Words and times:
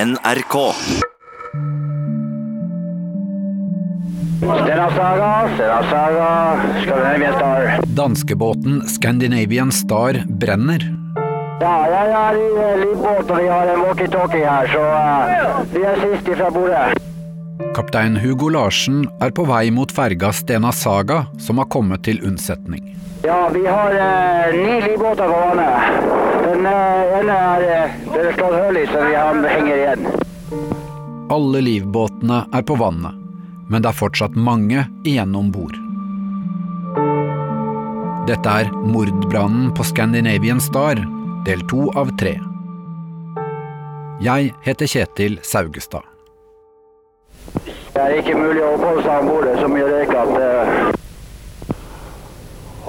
NRK. 0.00 0.56
Stena 4.40 4.88
Saga, 4.96 5.50
Scandinavian 6.82 7.34
Star. 7.34 7.80
Danskebåten 7.86 8.88
Scandinavian 8.88 9.72
Star 9.72 10.24
brenner. 10.28 10.80
Ja, 11.60 11.74
jeg 11.92 12.14
er 12.22 12.38
i 12.40 12.46
eh, 12.64 12.86
og 13.10 13.34
vi 13.34 13.48
har 13.50 13.74
en 13.74 13.84
walkietalkie 13.84 14.46
her, 14.46 14.72
så 14.72 14.86
eh, 14.88 15.60
vi 15.74 15.84
er 15.84 16.00
sist 16.06 16.32
ifra 16.32 16.48
bordet. 16.54 16.96
Kaptein 17.76 18.16
Hugo 18.24 18.48
Larsen 18.48 19.04
er 19.20 19.36
på 19.36 19.44
vei 19.52 19.66
mot 19.68 19.92
ferga 19.92 20.32
Stena 20.32 20.72
Saga, 20.72 21.26
som 21.36 21.60
har 21.60 21.68
kommet 21.68 22.08
til 22.08 22.24
unnsetning. 22.24 22.96
Ja, 23.22 23.50
vi 23.54 23.66
har 23.66 23.90
eh, 23.92 24.54
ni 24.54 24.80
livbåter 24.80 25.28
på 25.28 25.28
vannet. 25.28 25.82
Den 26.44 26.66
eh, 26.66 27.18
ene 27.18 27.32
er 27.32 27.62
eh, 27.84 27.90
det 28.14 28.32
slått 28.32 28.54
hull 28.54 28.76
i, 28.76 28.86
så 28.86 29.02
vi 29.04 29.48
henger 29.48 29.76
igjen. 29.76 30.06
Alle 31.30 31.60
livbåtene 31.60 32.38
er 32.52 32.62
på 32.62 32.78
vannet, 32.80 33.18
men 33.68 33.84
det 33.84 33.90
er 33.90 33.98
fortsatt 33.98 34.36
mange 34.36 34.86
igjen 35.04 35.36
om 35.36 35.50
bord. 35.52 35.76
Dette 38.30 38.54
er 38.62 38.72
mordbrannen 38.88 39.68
på 39.76 39.84
Scandinavian 39.84 40.60
Star, 40.60 41.02
del 41.44 41.60
to 41.68 41.90
av 42.00 42.14
tre. 42.16 42.38
Jeg 44.24 44.54
heter 44.64 44.88
Kjetil 44.88 45.36
Saugestad. 45.44 46.08
Det 47.92 48.00
er 48.00 48.16
ikke 48.16 48.38
mulig 48.38 48.64
å 48.64 48.72
oppholde 48.78 49.04
seg 49.04 49.20
om 49.20 49.30
bord. 49.34 49.52
Så 49.60 49.68
mye 49.68 49.92
røyk 49.92 50.16
at 50.16 50.99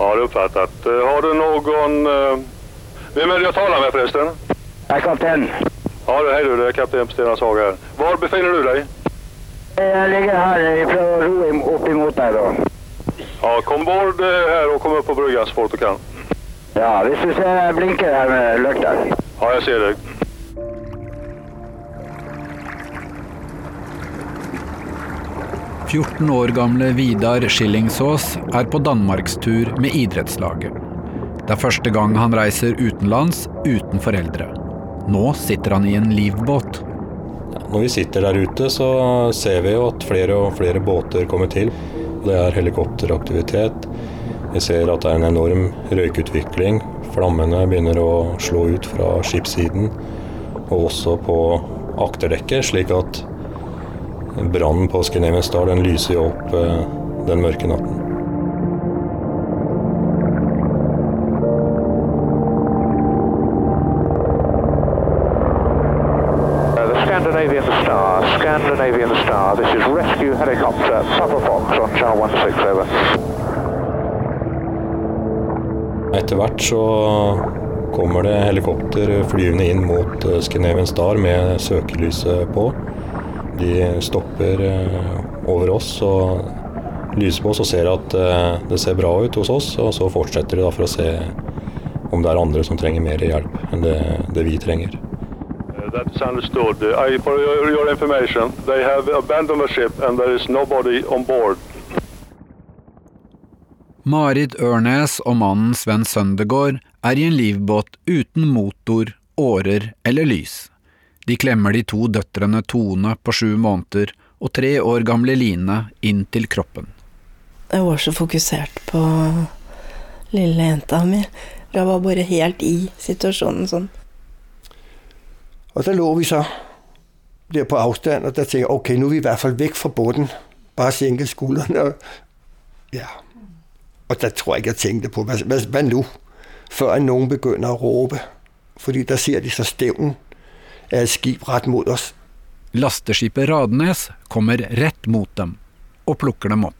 eh, 0.01 0.15
det 0.17 0.23
er 0.35 0.67
Eh, 0.85 1.07
Har 1.07 1.21
du 1.21 1.33
noen 1.33 1.63
Hvem 1.63 2.45
Vem 3.15 3.31
är 3.31 3.39
det 3.39 3.45
jeg 3.45 3.53
taler 3.53 3.79
med 3.81 3.91
forresten? 3.91 4.29
jeg 4.89 4.97
er 4.97 5.01
kaptein. 5.01 5.49
Ja, 6.07 6.13
det- 6.23 6.33
hej 6.33 6.43
du, 6.43 6.57
det 6.57 6.67
er 6.67 6.71
kapten 6.71 7.07
på 7.07 7.13
Stena 7.13 7.35
Saga 7.35 7.61
här. 7.61 7.75
Var 7.97 8.15
befinner 8.17 8.51
du 8.51 8.63
deg? 8.63 8.85
Jeg 9.77 10.09
ligger 10.09 10.35
her. 10.35 10.59
Jeg 10.59 10.88
prøver 10.88 11.17
å 11.17 11.21
ro 11.25 11.75
opp 11.75 11.88
imot 11.88 12.16
deg, 12.16 12.33
da. 12.33 12.53
Ja, 13.43 13.61
kom 13.61 13.85
bort 13.85 14.19
her 14.19 14.67
og 14.73 14.81
kom 14.81 14.91
opp 14.97 15.05
på 15.08 15.16
brygga 15.16 15.45
så 15.45 15.53
fort 15.53 15.71
du 15.71 15.77
kan. 15.77 15.97
Ja, 16.75 17.03
hvis 17.03 17.19
du 17.23 17.33
ser 17.33 17.55
jeg 17.65 17.75
blinker 17.75 18.13
her 18.13 18.30
med 18.30 18.59
løkta. 18.59 18.93
Ja, 19.41 19.49
jeg 19.53 19.63
ser 19.63 19.80
dig.– 19.80 19.95
14 25.92 26.30
år 26.30 26.47
gamle 26.47 26.94
Vidar 26.95 27.44
Skillingsås 27.52 28.38
er 28.56 28.67
på 28.72 28.80
danmarkstur 28.80 29.73
med 29.84 29.92
idrettslaget. 29.92 30.72
Det 31.44 31.52
er 31.52 31.59
første 31.59 31.92
gang 31.92 32.14
han 32.16 32.31
reiser 32.31 32.78
utenlands 32.80 33.42
uten 33.66 34.00
foreldre. 34.00 34.45
Nå 35.11 35.33
sitter 35.36 35.75
han 35.75 35.88
i 35.89 35.98
en 36.00 36.08
livbåt. 36.16 36.80
Når 37.73 37.83
vi 37.83 37.89
sitter 37.92 38.23
der 38.23 38.39
ute, 38.39 38.70
så 38.72 38.88
ser 39.36 39.66
vi 39.66 39.73
jo 39.73 39.89
at 39.89 40.06
flere 40.08 40.38
og 40.45 40.56
flere 40.61 40.80
båter 40.80 41.28
kommer 41.28 41.52
til. 41.52 41.73
Det 42.23 42.38
er 42.39 42.55
helikopteraktivitet. 42.55 43.89
Vi 44.53 44.64
ser 44.64 44.88
at 44.94 45.03
det 45.03 45.11
er 45.11 45.20
en 45.20 45.28
enorm 45.33 45.67
røykutvikling. 45.92 46.80
Flammene 47.11 47.66
begynner 47.67 48.00
å 48.00 48.14
slå 48.39 48.70
ut 48.78 48.88
fra 48.94 49.17
skipssiden, 49.28 49.92
og 50.70 50.88
også 50.88 51.20
på 51.28 51.38
akterdekket, 52.08 52.72
slik 52.72 52.95
at 52.95 53.26
brannen 54.50 54.88
på 54.88 55.03
Scandinavian 55.03 55.44
Star 55.44 55.75
lyser 55.75 56.14
jo 56.14 56.23
opp 56.30 56.53
eh, 56.53 56.80
den 57.28 57.42
mørke 57.42 57.67
natten. 57.67 57.97
Uh, 66.78 67.06
Scandinavian 67.06 67.64
Star, 67.83 68.25
Scandinavian 68.39 69.16
Star. 69.23 69.56
This 69.56 69.75
is 69.75 69.83
rescue 69.88 70.36
helicopter 70.36 71.03
Papa 71.17 71.39
Fox 71.39 71.80
on 71.80 71.89
Channel 71.98 72.30
16 72.30 72.67
over. 72.67 72.86
Etter 76.17 76.36
hvert 76.36 76.61
så 76.61 76.83
kommer 77.95 78.23
det 78.23 78.36
helikopter 78.45 79.23
flyvende 79.32 79.67
inn 79.71 79.86
mot 79.86 80.26
eh, 80.26 80.39
Scandinavian 80.39 80.88
Star 80.88 81.15
med 81.15 81.61
søkelyset 81.61 82.54
på. 82.54 82.71
De 83.61 84.02
stopper 84.02 84.64
eh, 84.66 85.20
over 85.49 85.70
oss 85.77 85.94
og 86.02 87.17
lyser 87.20 87.44
på 87.44 87.52
oss 87.52 87.61
og 87.61 87.70
ser 87.70 87.89
at 87.92 88.16
eh, 88.17 88.58
det 88.70 88.80
ser 88.82 88.98
bra 88.98 89.14
ut 89.22 89.38
hos 89.38 89.52
oss. 89.54 89.76
Og 89.82 89.94
så 89.95 90.10
fortsetter 90.10 90.58
de 90.58 90.66
da 90.66 90.73
for 90.73 90.88
å 90.88 90.92
se 90.92 91.10
om 92.11 92.23
det 92.23 92.32
er 92.32 92.42
andre 92.42 92.64
som 92.67 92.80
trenger 92.80 93.04
mer 93.05 93.21
hjelp 93.23 93.71
enn 93.71 93.86
det, 93.86 93.98
det 94.36 94.48
vi 94.48 94.58
trenger. 94.60 95.00
Understood. 96.21 96.83
I, 96.83 97.17
for 97.17 97.39
your, 97.39 97.70
your 97.70 97.89
information, 97.92 98.54
they 98.66 98.83
have 98.83 99.10
abandoned 99.10 99.60
the 99.60 99.67
ship 99.67 99.92
and 100.00 100.17
there 100.17 100.36
is 100.36 100.48
nobody 100.48 101.04
on 101.04 101.23
board. 101.23 101.58
Marit 104.04 104.55
Ørnes 104.58 105.20
og 105.30 105.36
mannen 105.38 105.76
Sven 105.77 106.05
Søndegård 106.05 106.80
er 107.05 107.20
i 107.20 107.27
en 107.27 107.36
livbåt 107.38 108.00
uten 108.10 108.48
motor, 108.50 109.14
årer 109.38 109.92
eller 110.08 110.26
lys. 110.26 110.70
De 111.27 111.37
klemmer 111.37 111.76
de 111.76 111.83
to 111.86 112.08
døtrene 112.09 112.64
Tone 112.65 113.14
på 113.21 113.33
sju 113.36 113.54
måneder 113.61 114.14
og 114.42 114.54
tre 114.58 114.73
år 114.82 115.05
gamle 115.05 115.36
Line 115.37 115.77
inn 116.02 116.26
til 116.33 116.48
kroppen. 116.49 116.89
Jeg 117.71 117.86
var 117.86 118.02
så 118.02 118.11
fokusert 118.11 118.82
på 118.89 119.02
lille 120.33 120.65
jenta 120.65 121.04
mi. 121.05 121.21
Jeg 121.71 121.87
var 121.87 122.02
bare 122.04 122.26
helt 122.27 122.64
i 122.65 122.89
situasjonen 122.99 123.70
sånn. 123.70 123.87
Og 125.71 125.86
da 125.87 125.93
lå 125.95 126.09
vi 126.17 126.27
så 126.27 126.42
der 127.52 127.67
på 127.67 127.77
avstand, 127.80 128.25
og 128.25 128.36
da 128.36 128.44
tenkte 128.44 128.63
jeg, 128.63 128.71
ok, 128.71 128.94
nå 129.00 129.07
er 129.07 129.13
vi 129.13 129.19
i 129.21 129.24
hvert 129.24 129.39
fall 129.39 129.56
vekk 129.59 129.77
fra 129.77 129.92
båten. 129.95 130.27
Bare 130.75 130.95
senke 130.95 131.27
skuldrene. 131.27 131.83
Og, 131.83 132.92
ja. 132.95 133.07
og 134.07 134.19
da 134.19 134.31
tror 134.31 134.56
jeg 134.56 134.65
ikke, 134.65 134.74
jeg 134.74 134.81
tenkte 134.83 135.13
på, 135.13 135.25
hva, 135.27 135.38
hva, 135.45 135.59
hva 135.71 135.83
nå? 135.88 136.03
Før 136.71 137.00
noen 137.03 137.27
begynner 137.31 137.75
å 137.75 137.80
rope. 137.80 138.19
Fordi 138.80 139.03
da 139.07 139.18
ser 139.19 139.44
de 139.44 139.51
så 139.51 139.68
stævnen 139.68 140.15
af 140.91 141.06
et 141.06 141.13
skib 141.15 141.47
rett 141.47 141.68
mot 141.71 141.88
oss. 141.89 142.12
Lasteskipet 142.71 143.50
Radnes 143.50 144.09
kommer 144.31 144.62
rett 144.79 145.07
mot 145.07 145.31
dem 145.35 145.57
og 146.07 146.19
plukker 146.21 146.51
dem 146.53 146.65
opp. 146.68 146.77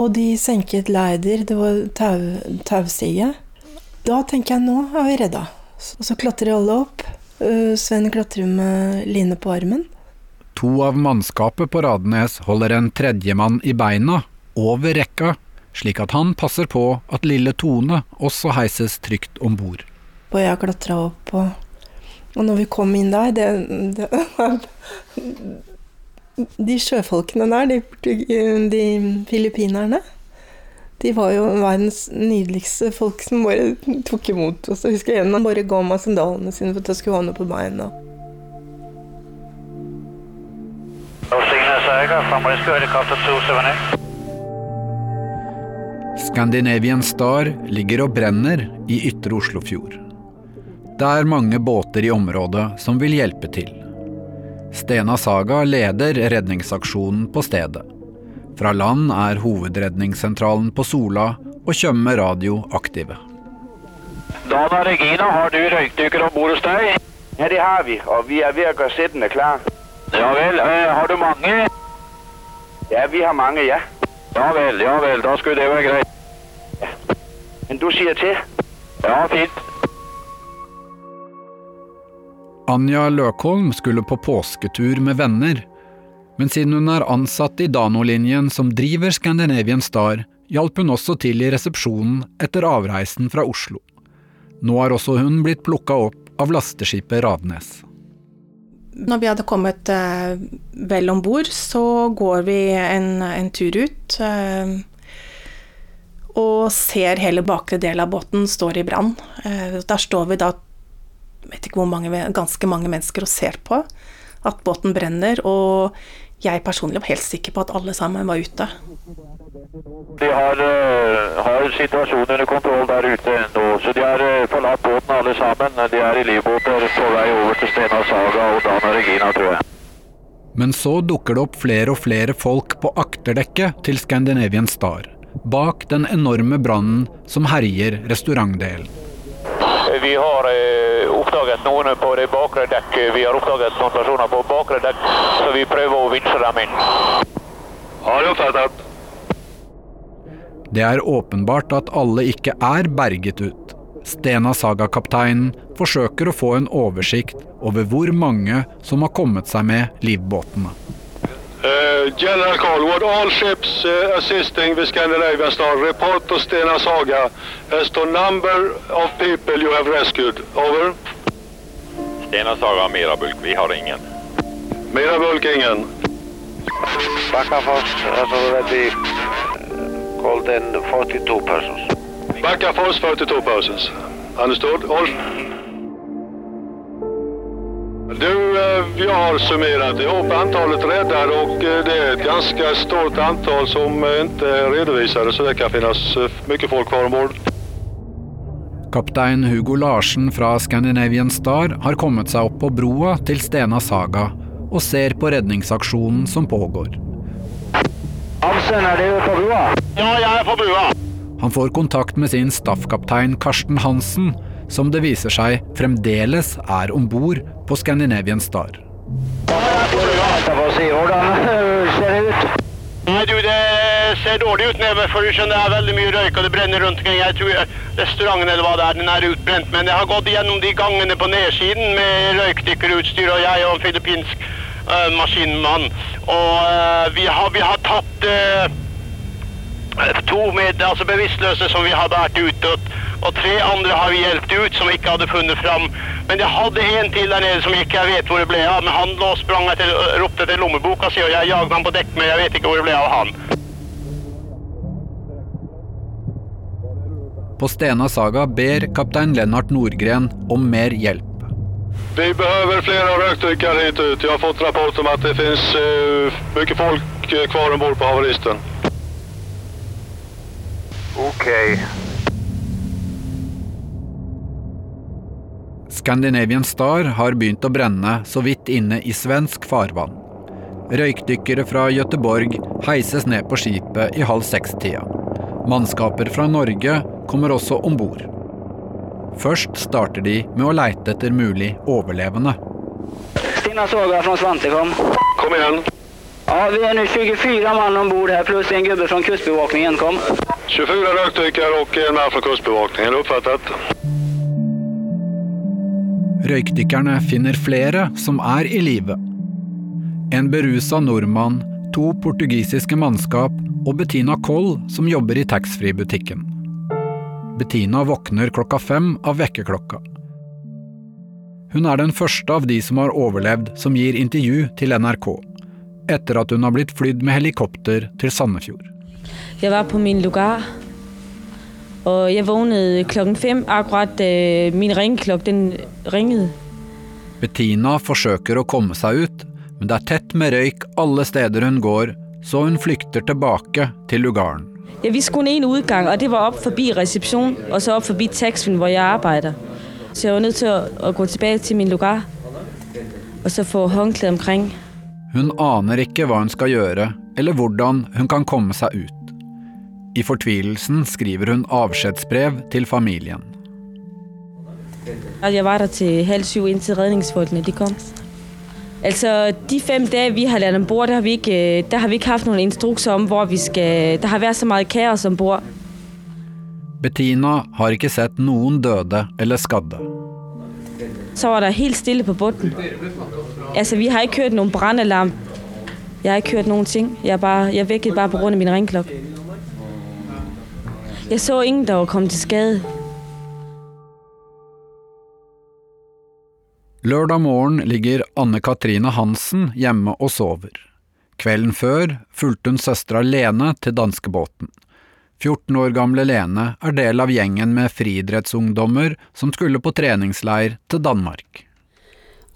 Og 0.00 0.12
de 0.16 0.32
senket 0.40 0.88
leider, 0.88 1.44
det 1.44 1.56
var 1.58 1.80
tau, 1.98 2.20
taustige. 2.64 3.32
Da 4.06 4.22
tenker 4.24 4.56
jeg, 4.56 4.64
nå 4.64 4.86
er 4.96 5.08
vi 5.08 5.16
redda. 5.20 5.46
Og 5.98 6.06
så 6.06 6.16
klatrer 6.16 6.54
alle 6.54 6.78
opp. 6.86 7.04
Øh, 7.40 7.76
Sven 7.76 8.10
klatrer 8.12 8.48
med 8.48 9.06
Line 9.08 9.36
på 9.36 9.52
armen. 9.52 9.84
To 10.60 10.82
av 10.84 10.96
mannskapet 10.96 11.70
på 11.72 11.82
Radnes 11.84 12.38
holder 12.44 12.76
en 12.76 12.90
tredjemann 12.90 13.60
i 13.64 13.72
beina, 13.72 14.22
over 14.56 14.94
rekka, 14.96 15.34
slik 15.72 16.00
at 16.02 16.12
han 16.12 16.34
passer 16.34 16.68
på 16.68 17.00
at 17.08 17.24
lille 17.24 17.54
Tone 17.56 18.02
også 18.18 18.52
heises 18.56 18.98
trygt 19.00 19.40
om 19.40 19.56
bord. 19.56 19.84
Og 20.30 20.40
jeg 20.42 20.60
klatra 20.60 20.98
opp, 21.06 21.32
og, 21.32 21.48
og 22.36 22.46
når 22.46 22.60
vi 22.62 22.66
kom 22.70 22.94
inn 22.94 23.10
der 23.12 23.32
det, 23.34 23.48
det, 23.98 24.08
De 26.56 26.76
sjøfolkene 26.80 27.48
der, 27.50 27.82
de, 28.06 28.14
de 28.72 28.84
filippinerne, 29.28 30.00
de 31.00 31.12
var 31.16 31.32
jo 31.32 31.46
verdens 31.62 32.10
nydeligste 32.12 32.90
folk 32.92 33.22
som 33.24 33.44
bare 33.46 33.74
tok 34.08 34.28
imot 34.32 34.68
oss. 34.72 34.84
Jeg 34.84 34.98
husker 34.98 35.20
en 35.20 35.32
han 35.34 35.44
bare 35.44 35.64
ga 35.64 35.80
meg 35.84 36.00
sandalene 36.02 36.52
sine 36.52 36.74
for 36.74 36.84
at 36.84 36.92
jeg 36.92 37.00
skulle 37.00 37.16
ha 37.16 37.24
noe 37.24 37.36
på 37.36 37.48
beina. 37.48 37.88
Stena 41.30 41.76
Saga 41.86 42.20
from 42.28 42.46
rescue 42.46 42.74
helicopter 42.74 43.16
278. 43.24 43.96
Scandinavian 46.20 47.02
Star 47.02 47.48
ligger 47.72 48.04
og 48.04 48.14
brenner 48.14 48.66
i 48.90 49.00
ytre 49.08 49.38
Oslofjord. 49.38 50.09
Det 51.00 51.08
er 51.08 51.24
mange 51.24 51.58
båter 51.58 52.04
i 52.04 52.10
området 52.10 52.64
som 52.80 52.98
vil 53.00 53.14
hjelpe 53.16 53.48
til. 53.48 53.70
Stena 54.76 55.14
Saga 55.16 55.62
leder 55.64 56.18
redningsaksjonen 56.28 57.22
på 57.32 57.40
stedet. 57.42 57.86
Fra 58.58 58.72
land 58.76 59.08
er 59.08 59.40
hovedredningssentralen 59.40 60.66
på 60.76 60.84
Sola 60.84 61.24
og 61.64 61.72
Tjøme 61.72 62.12
radio 62.20 62.58
aktive. 62.76 63.16
Dana 64.50 64.82
Regina, 64.90 65.30
har 65.38 65.48
du 65.56 65.58
røykdykker 65.72 66.26
om 66.26 66.34
bord 66.34 66.52
hos 66.52 66.60
deg? 66.68 67.00
Ja, 67.38 67.48
det 67.48 67.62
har 67.64 67.88
vi, 67.88 67.96
og 68.04 68.28
vi 68.28 68.42
er 68.44 68.52
ved 68.52 68.68
å 68.68 68.74
gjøre 68.74 68.90
sittende 68.98 69.32
klar. 69.32 69.64
Ja 70.12 70.34
vel, 70.36 70.60
eh, 70.60 70.92
har 70.98 71.08
du 71.08 71.16
mange? 71.16 71.56
Ja, 72.92 73.06
vi 73.08 73.24
har 73.24 73.32
mange, 73.40 73.64
ja. 73.64 73.80
Ja 74.36 74.52
vel, 74.52 74.84
ja 74.84 75.00
vel, 75.00 75.24
da 75.24 75.32
skulle 75.40 75.64
det 75.64 75.72
være 75.72 75.88
greit. 75.88 77.16
Men 77.70 77.80
du 77.80 77.88
sier 77.88 78.12
til? 78.20 78.36
Ja, 79.00 79.24
fint. 79.32 79.69
Anja 82.70 83.08
Løkholm 83.08 83.72
skulle 83.72 84.02
på 84.02 84.16
påsketur 84.16 85.00
med 85.02 85.16
venner, 85.16 85.66
men 86.38 86.48
siden 86.48 86.76
hun 86.78 86.88
er 86.88 87.02
ansatt 87.10 87.58
i 87.60 87.66
Dano-linjen 87.66 88.46
som 88.50 88.70
driver 88.78 89.10
Scandinavian 89.10 89.82
Star, 89.82 90.22
hjalp 90.46 90.78
hun 90.78 90.92
også 90.94 91.16
til 91.18 91.42
i 91.42 91.48
resepsjonen 91.50 92.20
etter 92.38 92.62
avreisen 92.68 93.26
fra 93.32 93.42
Oslo. 93.42 93.82
Nå 94.62 94.78
har 94.78 94.94
også 94.94 95.18
hun 95.18 95.40
blitt 95.42 95.64
plukka 95.66 95.98
opp 96.06 96.30
av 96.38 96.54
lasteskipet 96.54 97.24
Radnes. 97.26 97.72
Når 98.94 99.18
vi 99.18 99.30
hadde 99.32 99.48
kommet 99.50 99.90
eh, 99.90 100.38
vel 100.94 101.10
om 101.10 101.24
bord, 101.26 101.50
så 101.50 101.82
går 102.14 102.46
vi 102.46 102.60
en, 102.78 103.12
en 103.18 103.50
tur 103.50 103.82
ut. 103.82 104.20
Eh, 104.22 104.78
og 106.38 106.70
ser 106.70 107.18
hele 107.18 107.42
bakre 107.42 107.82
del 107.82 107.98
av 107.98 108.14
båten 108.14 108.46
står 108.46 108.78
i 108.78 108.86
brann. 108.86 109.16
Eh, 109.42 109.80
der 109.82 110.06
står 110.06 110.30
vi 110.30 110.38
da 110.38 110.54
vet 111.48 111.66
ikke 111.66 111.80
hvor 111.80 111.90
mange, 111.90 112.10
ganske 112.36 112.70
mange 112.70 112.90
mennesker 112.92 113.24
og 113.24 113.30
ser 113.30 113.60
på 113.64 113.82
at 114.44 114.64
båten 114.64 114.94
brenner. 114.96 115.40
Og 115.46 115.96
jeg 116.44 116.64
personlig 116.64 117.02
var 117.02 117.12
helt 117.12 117.24
sikker 117.24 117.52
på 117.52 117.64
at 117.64 117.74
alle 117.76 117.94
sammen 117.96 118.28
var 118.28 118.40
ute. 118.40 118.68
De 120.20 120.28
har, 120.28 120.60
uh, 120.60 121.40
har 121.44 121.66
situasjonen 121.76 122.22
under 122.24 122.46
kontroll 122.48 122.86
der 122.88 123.06
ute 123.12 123.34
nå, 123.54 123.64
så 123.84 123.92
de 123.96 124.02
har 124.04 124.22
uh, 124.22 124.46
forlatt 124.52 124.82
båten 124.84 125.14
alle 125.16 125.34
sammen. 125.38 125.82
De 125.92 126.00
er 126.00 126.20
i 126.20 126.24
livbåter 126.28 126.86
på 126.96 127.10
vei 127.14 127.26
over 127.34 127.60
til 127.60 127.72
Stena 127.74 128.00
Saga 128.08 128.48
og 128.56 128.64
Dana 128.66 128.94
Regina, 128.96 129.30
tror 129.36 129.52
jeg. 129.54 129.68
Men 130.60 130.74
så 130.76 130.96
dukker 131.00 131.36
det 131.36 131.44
opp 131.44 131.60
flere 131.60 131.94
og 131.94 132.00
flere 132.02 132.34
folk 132.36 132.80
på 132.82 132.90
akterdekket 133.00 133.84
til 133.86 134.00
Scandinavian 134.02 134.68
Star, 134.68 135.06
bak 135.44 135.86
den 135.92 136.08
enorme 136.10 136.58
brannen 136.58 137.06
som 137.30 137.46
herjer 137.48 138.00
restaurantdelen. 138.10 138.88
Vi 140.02 140.14
har 140.16 140.46
eh, 140.50 141.10
oppdaget 141.12 141.64
noen 141.64 141.90
på 142.00 142.14
det 142.16 142.28
bakre 142.32 142.66
dekk. 142.70 142.94
Vi 143.14 143.24
har 143.24 143.36
oppdaget 143.36 143.76
noen 143.80 143.92
personer 143.92 144.30
på 144.32 144.42
bakre 144.48 144.78
dekk, 144.84 145.02
så 145.40 145.50
vi 145.56 145.66
prøver 145.68 145.96
å 145.96 146.12
vinsje 146.12 146.38
dem 146.44 146.62
inn. 146.62 146.78
Har 148.06 148.24
du 148.24 148.30
oppfattet? 148.30 148.86
Det 150.70 150.84
er 150.86 151.02
åpenbart 151.02 151.72
at 151.74 151.90
alle 151.96 152.24
ikke 152.30 152.54
er 152.62 152.88
berget 152.88 153.42
ut. 153.42 153.74
Stena 154.06 154.54
Saga-kapteinen 154.56 155.50
forsøker 155.76 156.30
å 156.30 156.36
få 156.36 156.54
en 156.56 156.70
oversikt 156.70 157.42
over 157.60 157.84
hvor 157.90 158.12
mange 158.16 158.62
som 158.86 159.04
har 159.04 159.12
kommet 159.16 159.50
seg 159.50 159.66
med 159.68 160.06
livbåtene. 160.06 160.72
Uh, 161.62 162.08
General 162.16 162.56
Carlwood, 162.56 163.02
all 163.02 163.28
ships 163.28 163.84
uh, 163.84 164.12
assisting 164.16 164.74
the 164.76 164.86
Scandinavian 164.86 165.50
Star 165.50 165.76
report 165.76 166.26
to 166.28 166.34
Stena 166.34 166.80
Saga 166.80 167.30
as 167.70 167.90
to 167.90 168.10
number 168.10 168.72
of 168.88 169.18
people 169.18 169.60
you 169.60 169.70
have 169.72 169.86
rescued. 169.86 170.40
Over. 170.56 170.94
Stena 172.24 172.56
Saga 172.58 172.88
Mirabulk, 172.88 173.36
vi 173.42 173.54
har 173.54 173.72
ingen. 173.74 174.00
Mirabulk 174.94 175.44
ingen. 175.44 175.84
Bakkafors 177.30 177.90
has 178.16 178.32
already 178.32 178.90
called 180.22 180.48
in 180.48 180.82
42 180.90 181.40
persons. 181.42 181.90
Bakkafors, 182.40 182.98
42 183.00 183.42
persons. 183.42 183.90
Understood? 184.38 184.84
All. 184.84 185.59
Du, 188.18 188.54
vi 188.96 189.06
har 189.06 189.38
summert 189.38 190.00
opp 190.06 190.32
antallet 190.32 190.84
räddade 190.84 191.34
og 191.42 191.62
eh, 191.62 191.76
det 191.86 191.94
er 191.94 192.08
et 192.16 192.24
ganske 192.24 192.72
stort 192.80 193.18
antall 193.22 193.68
som 193.70 194.02
ikke 194.02 194.50
redoviser, 194.72 195.30
så 195.30 195.46
det 195.46 195.54
kan 195.60 195.70
finnes 195.70 196.00
mye 196.50 196.70
folk 196.72 196.90
kvar 196.90 197.06
ombord. 197.06 197.36
Kaptein 198.90 199.44
Hugo 199.46 199.76
Larsen 199.78 200.26
fra 200.34 200.56
Scandinavian 200.58 201.30
Star 201.30 201.76
har 201.84 201.94
kommet 201.94 202.32
seg 202.32 202.48
opp 202.48 202.56
på 202.64 202.72
broa 202.80 203.14
til 203.22 203.38
Stena 203.38 203.78
Saga 203.78 204.32
og 204.72 204.82
ser 204.82 205.14
på 205.14 205.30
redningsaksjonen 205.30 206.26
som 206.26 206.50
pågår. 206.50 206.90
Hansen, 208.42 208.90
er 208.90 208.98
du 208.98 209.22
på 209.22 209.38
broa? 209.38 209.62
Ja, 209.94 210.10
jeg 210.18 210.32
er 210.32 210.50
på 210.50 210.58
brua. 210.58 210.84
Han 211.44 211.54
får 211.54 211.70
kontakt 211.78 212.18
med 212.18 212.34
sin 212.34 212.50
staffkaptein 212.50 213.38
Karsten 213.38 213.78
Hansen, 213.78 214.34
som 214.66 214.90
det 214.90 215.04
viser 215.06 215.30
seg 215.30 215.62
fremdeles 215.78 216.56
er 216.66 216.90
om 216.94 217.06
bord 217.10 217.38
på 217.70 217.76
Scandinavian 217.76 218.40
Star. 218.40 218.70
Det? 221.10 222.34
Nei, 223.06 223.26
du, 223.26 223.34
det 223.42 223.60
ser 224.22 224.38
dårlig 224.42 224.64
ut 224.70 224.80
nede, 224.82 225.04
for 225.12 225.22
du 225.22 225.30
skjønner 225.30 225.54
det 225.54 225.60
er 225.68 225.74
veldig 225.76 225.94
mye 225.94 226.10
røyk 226.16 226.40
og 226.40 226.46
det 226.46 226.50
brenner 226.56 226.82
rundt 226.82 226.98
omkring. 226.98 227.20
Jeg 227.20 227.36
tror 227.38 227.52
restauranten 228.00 228.50
eller 228.50 228.64
hva 228.66 228.72
det 228.80 228.88
er, 228.88 228.98
den 228.98 229.12
er 229.12 229.26
utbrent. 229.28 229.70
Men 229.70 229.86
jeg 229.86 230.00
har 230.00 230.10
gått 230.10 230.30
gjennom 230.32 230.58
de 230.64 230.72
gangene 230.80 231.16
på 231.20 231.30
nedsiden 231.30 231.94
med 231.94 232.40
røykdykkerutstyr, 232.40 233.30
og 233.36 233.44
jeg 233.44 233.68
og 233.68 233.76
en 233.76 233.84
filippinsk 233.86 234.44
uh, 234.90 235.08
maskinmann. 235.14 235.86
Og 236.26 236.50
uh, 236.66 237.06
vi, 237.14 237.28
har, 237.30 237.54
vi 237.54 237.62
har 237.62 237.78
tatt 237.86 238.26
uh, 238.26 238.66
to 240.26 240.42
med, 240.58 240.82
altså 240.90 241.06
bevisstløse 241.06 241.70
som 241.70 241.86
vi 241.86 241.94
har 241.94 242.10
båret 242.10 242.42
ut. 242.50 242.70
Og, 242.74 242.90
og 243.20 243.34
tre 243.36 243.52
andre 243.60 243.92
har 243.92 244.10
vi 244.10 244.20
hjulpet 244.22 244.54
ut 244.56 244.76
som 244.78 244.90
ikke 244.90 245.12
hadde 245.12 245.28
funnet 245.28 245.58
fram. 245.60 245.88
Men 246.28 246.40
jeg 246.40 246.48
hadde 246.56 246.84
en 246.96 247.10
til 247.12 247.32
der 247.32 247.44
nede 247.44 247.62
som 247.64 247.74
jeg 247.76 247.86
ikke 247.86 248.04
vet 248.08 248.28
hvor 248.30 248.40
det 248.40 248.48
ble 248.48 248.60
av. 248.64 248.84
Men 248.84 248.94
han 248.96 249.16
lå 249.20 249.30
sprang 249.40 249.68
etter, 249.72 249.90
ropte 250.22 250.46
etter 250.46 250.60
lommeboka 250.60 251.12
si, 251.12 251.22
og 251.24 251.32
jeg 251.32 251.50
jaget 251.52 251.74
ham 251.76 251.84
på 251.84 251.94
dekk, 251.96 252.14
men 252.16 252.30
jeg 252.30 252.44
vet 252.44 252.56
ikke 252.56 252.70
hvor 252.70 252.80
det 252.80 252.86
ble 252.88 252.96
av 252.96 253.10
han. 253.18 253.34
På 257.60 257.68
Stena 257.68 258.08
Saga 258.08 258.46
ber 258.48 258.88
kaptein 258.96 259.34
Lennart 259.36 259.68
Nordgren 259.74 260.30
om 260.48 260.64
mer 260.72 260.96
hjelp. 260.96 261.26
Vi 262.16 262.32
behøver 262.34 262.80
flere 262.82 263.18
røykdykkere 263.20 263.84
hit 263.84 264.00
ut. 264.00 264.22
Jeg 264.24 264.30
har 264.32 264.40
fått 264.40 264.64
rapport 264.64 264.98
om 264.98 265.10
at 265.12 265.20
det 265.24 265.36
finnes 265.36 265.66
uh, 265.76 266.40
mye 266.56 266.78
folk 266.80 267.32
eh, 267.36 267.46
kvar 267.52 267.76
ombord 267.76 268.00
på 268.00 268.08
havaristen. 268.08 268.64
Okej. 271.20 271.76
Okay. 271.76 272.09
Scandinavian 276.00 276.64
Star 276.64 277.04
har 277.04 277.34
begynt 277.36 277.64
å 277.64 277.68
brenne 277.68 278.12
så 278.24 278.40
vidt 278.40 278.70
inne 278.72 279.02
i 279.04 279.12
svensk 279.12 279.66
farvann. 279.68 280.14
Røykdykkere 280.96 281.66
fra 281.68 281.82
Gøteborg 281.92 282.54
heises 282.86 283.26
ned 283.28 283.44
på 283.50 283.58
skipet 283.60 284.16
i 284.16 284.24
halv 284.24 284.46
seks-tida. 284.48 285.02
Mannskaper 285.68 286.30
fra 286.32 286.46
Norge 286.48 286.94
kommer 287.28 287.52
også 287.52 287.82
om 287.84 287.98
bord. 288.00 288.24
Først 289.42 289.76
starter 289.82 290.24
de 290.24 290.38
med 290.54 290.70
å 290.70 290.72
leite 290.78 291.12
etter 291.12 291.36
mulig 291.36 291.74
overlevende. 291.84 292.56
Stina 293.60 293.84
Saga 293.92 294.22
fra 294.24 294.38
Svantekom. 294.40 294.94
Kom 295.42 295.58
igjen. 295.58 295.82
Ja, 296.46 296.62
vi 296.72 296.80
er 296.80 296.96
nå 296.96 297.04
24 297.12 297.74
mann 297.76 298.00
om 298.00 298.08
bord 298.14 298.32
her, 298.32 298.48
pluss 298.48 298.72
en 298.72 298.88
gubbe 298.88 299.04
fra 299.12 299.20
kustbevakningen. 299.28 300.00
Kom. 300.00 300.16
24 300.64 301.12
røykdykkere 301.20 301.84
og 301.84 302.00
en 302.06 302.16
mann 302.16 302.32
fra 302.32 302.42
kustbevakningen. 302.48 303.20
Oppfattet? 303.20 304.18
Røykdykkerne 306.40 307.18
finner 307.28 307.52
flere 307.52 308.06
som 308.16 308.38
er 308.40 308.64
i 308.64 308.78
live. 308.80 309.12
En 310.32 310.46
berusa 310.48 310.96
nordmann, 311.04 311.58
to 311.92 312.14
portugisiske 312.24 312.96
mannskap 312.96 313.52
og 313.84 313.98
Bettina 313.98 314.38
Koll 314.46 314.78
som 314.88 315.08
jobber 315.10 315.36
i 315.36 315.44
taxfree-butikken. 315.44 316.46
Bettina 317.60 318.06
våkner 318.08 318.48
klokka 318.56 318.80
fem 318.80 319.12
av 319.20 319.36
vekkerklokka. 319.42 320.00
Hun 321.74 321.86
er 321.86 322.00
den 322.00 322.14
første 322.16 322.56
av 322.56 322.64
de 322.66 322.80
som 322.82 323.02
har 323.02 323.12
overlevd 323.12 323.74
som 323.78 323.98
gir 323.98 324.16
intervju 324.16 324.70
til 324.80 324.96
NRK, 324.96 325.28
etter 326.08 326.40
at 326.40 326.56
hun 326.56 326.64
har 326.64 326.72
blitt 326.72 326.94
flydd 326.96 327.20
med 327.20 327.36
helikopter 327.36 328.08
til 328.22 328.32
Sandefjord. 328.32 328.86
Jeg 329.60 329.76
var 329.76 329.84
på 329.92 330.00
min 330.00 330.24
lugar, 330.24 330.64
og 332.08 332.30
jeg 332.32 332.46
våknet 332.48 333.08
klokken 333.10 333.36
fem, 333.36 333.62
akkurat 333.68 334.16
da 334.16 334.30
min 334.72 334.94
ringeklokke 334.96 335.50
den 335.50 335.62
ringet. 336.12 336.48
Bettina 337.40 337.98
forsøker 338.00 338.60
å 338.60 338.66
komme 338.68 338.96
seg 338.96 339.24
ut, 339.24 339.44
men 339.78 339.88
det 339.88 339.96
er 339.96 340.08
tett 340.08 340.34
med 340.36 340.54
røyk 340.54 340.84
alle 341.00 341.24
steder 341.28 341.64
hun 341.64 341.80
går, 341.84 342.14
så 342.44 342.64
hun 342.66 342.80
flykter 342.80 343.24
tilbake 343.28 343.90
til 344.08 344.24
lugaren. 344.24 344.66
Jeg 345.00 345.14
visste 345.14 345.32
kun 345.32 345.48
én 345.48 345.64
utgang, 345.64 346.08
og 346.08 346.18
det 346.20 346.28
var 346.32 346.50
opp 346.50 346.58
forbi 346.60 346.90
resepsjon 346.96 347.56
og 347.70 347.78
så 347.80 347.96
opp 347.96 348.08
forbi 348.10 348.28
taxfree 348.28 348.76
hvor 348.80 348.92
jeg 348.92 349.00
arbeider. 349.00 349.56
Så 350.12 350.26
jeg 350.26 350.34
var 350.36 350.44
nødt 350.44 350.58
til 350.60 350.68
å, 350.68 351.12
gå 351.16 351.26
tilbake 351.30 351.64
til 351.64 351.78
min 351.78 351.92
lugar 351.92 352.26
og 353.40 353.48
så 353.48 353.64
få 353.64 353.86
håndkle 353.88 354.34
omkring. 354.34 354.68
Hun 355.32 355.52
aner 355.62 356.02
ikke 356.02 356.26
hva 356.28 356.42
hun 356.42 356.52
skal 356.52 356.72
gjøre, 356.72 357.12
eller 357.38 357.56
hvordan 357.56 358.04
hun 358.16 358.28
kan 358.28 358.44
komme 358.44 358.76
seg 358.76 358.92
ut. 359.06 359.19
I 360.18 360.22
fortvilelsen 360.26 361.04
skriver 361.06 361.52
hun 361.52 361.64
avskjedsbrev 361.70 362.56
til 362.72 362.86
familien. 362.86 363.44
Jeg 365.42 365.64
var 365.64 365.78
der 365.78 365.86
til 365.86 366.24
halv 366.26 366.44
syv 366.44 366.66
inntil 366.68 366.98
redningsfolkene 366.98 367.62
de 367.62 367.72
kom. 367.72 367.94
Altså, 369.02 369.52
De 369.70 369.80
fem 369.80 370.06
dager 370.06 370.34
vi 370.34 370.44
har 370.44 370.58
lært 370.58 370.74
om 370.74 370.86
bord, 370.86 371.08
der 371.08 371.14
har 371.14 371.22
vi 371.22 371.30
ikke, 371.38 371.84
der 371.90 371.98
har 371.98 372.08
vi 372.08 372.18
ikke 372.18 372.26
hatt 372.34 372.46
noen 372.46 372.60
instrukser 372.60 373.12
om 373.12 373.26
hvor 373.26 373.44
vi 373.48 373.56
skal 373.56 374.18
Det 374.20 374.28
har 374.28 374.42
vært 374.42 374.58
så 374.58 374.66
mye 374.66 374.84
kaos 374.84 375.24
om 375.24 375.36
bord. 375.36 375.62
Bettina 377.00 377.62
har 377.78 377.96
ikke 377.96 378.10
sett 378.12 378.38
noen 378.38 378.80
døde 378.82 379.24
eller 379.38 379.56
skadde. 379.56 379.96
Så 381.34 381.48
var 381.48 381.60
det 381.64 381.72
helt 381.78 381.96
stille 381.96 382.24
på 382.24 382.34
bunnen. 382.34 382.74
Altså, 383.76 383.96
Vi 383.96 384.08
har 384.08 384.26
ikke 384.26 384.42
hørt 384.42 384.52
noen 384.52 384.70
brannalarm. 384.70 385.32
Jeg 386.24 386.32
har 386.32 386.36
ikke 386.36 386.56
hørt 386.56 386.66
noen 386.66 386.84
ting. 386.84 387.18
Jeg, 387.24 387.40
bare, 387.40 387.70
jeg 387.74 387.88
vekket 387.88 388.14
bare 388.14 388.28
pga. 388.28 388.50
min 388.50 388.68
ringeklokke. 388.68 389.29
Jeg 391.30 391.38
så 391.38 391.60
ingen 391.62 391.84
der 391.86 392.00
var 392.00 392.08
kommet 392.10 392.32
til 392.34 392.40
skade. 392.42 392.78
Lørdag 397.06 397.38
morgen 397.44 397.76
ligger 397.86 398.24
Anne 398.34 398.58
Katrine 398.58 399.12
Hansen 399.14 399.68
hjemme 399.78 400.16
og 400.18 400.32
sover. 400.34 400.74
Kvelden 401.38 401.70
før 401.70 402.16
fulgte 402.34 402.72
hun 402.72 402.80
søstera 402.82 403.22
Lene 403.22 403.70
til 403.78 403.94
danskebåten. 403.94 404.72
14 405.38 405.78
år 405.78 405.94
gamle 405.94 406.26
Lene 406.26 406.66
er 406.82 406.98
del 406.98 407.22
av 407.22 407.30
gjengen 407.30 407.78
med 407.78 407.94
friidrettsungdommer 407.94 409.14
som 409.30 409.54
skulle 409.54 409.78
på 409.78 409.94
treningsleir 409.94 410.80
til 410.90 411.04
Danmark. 411.06 411.62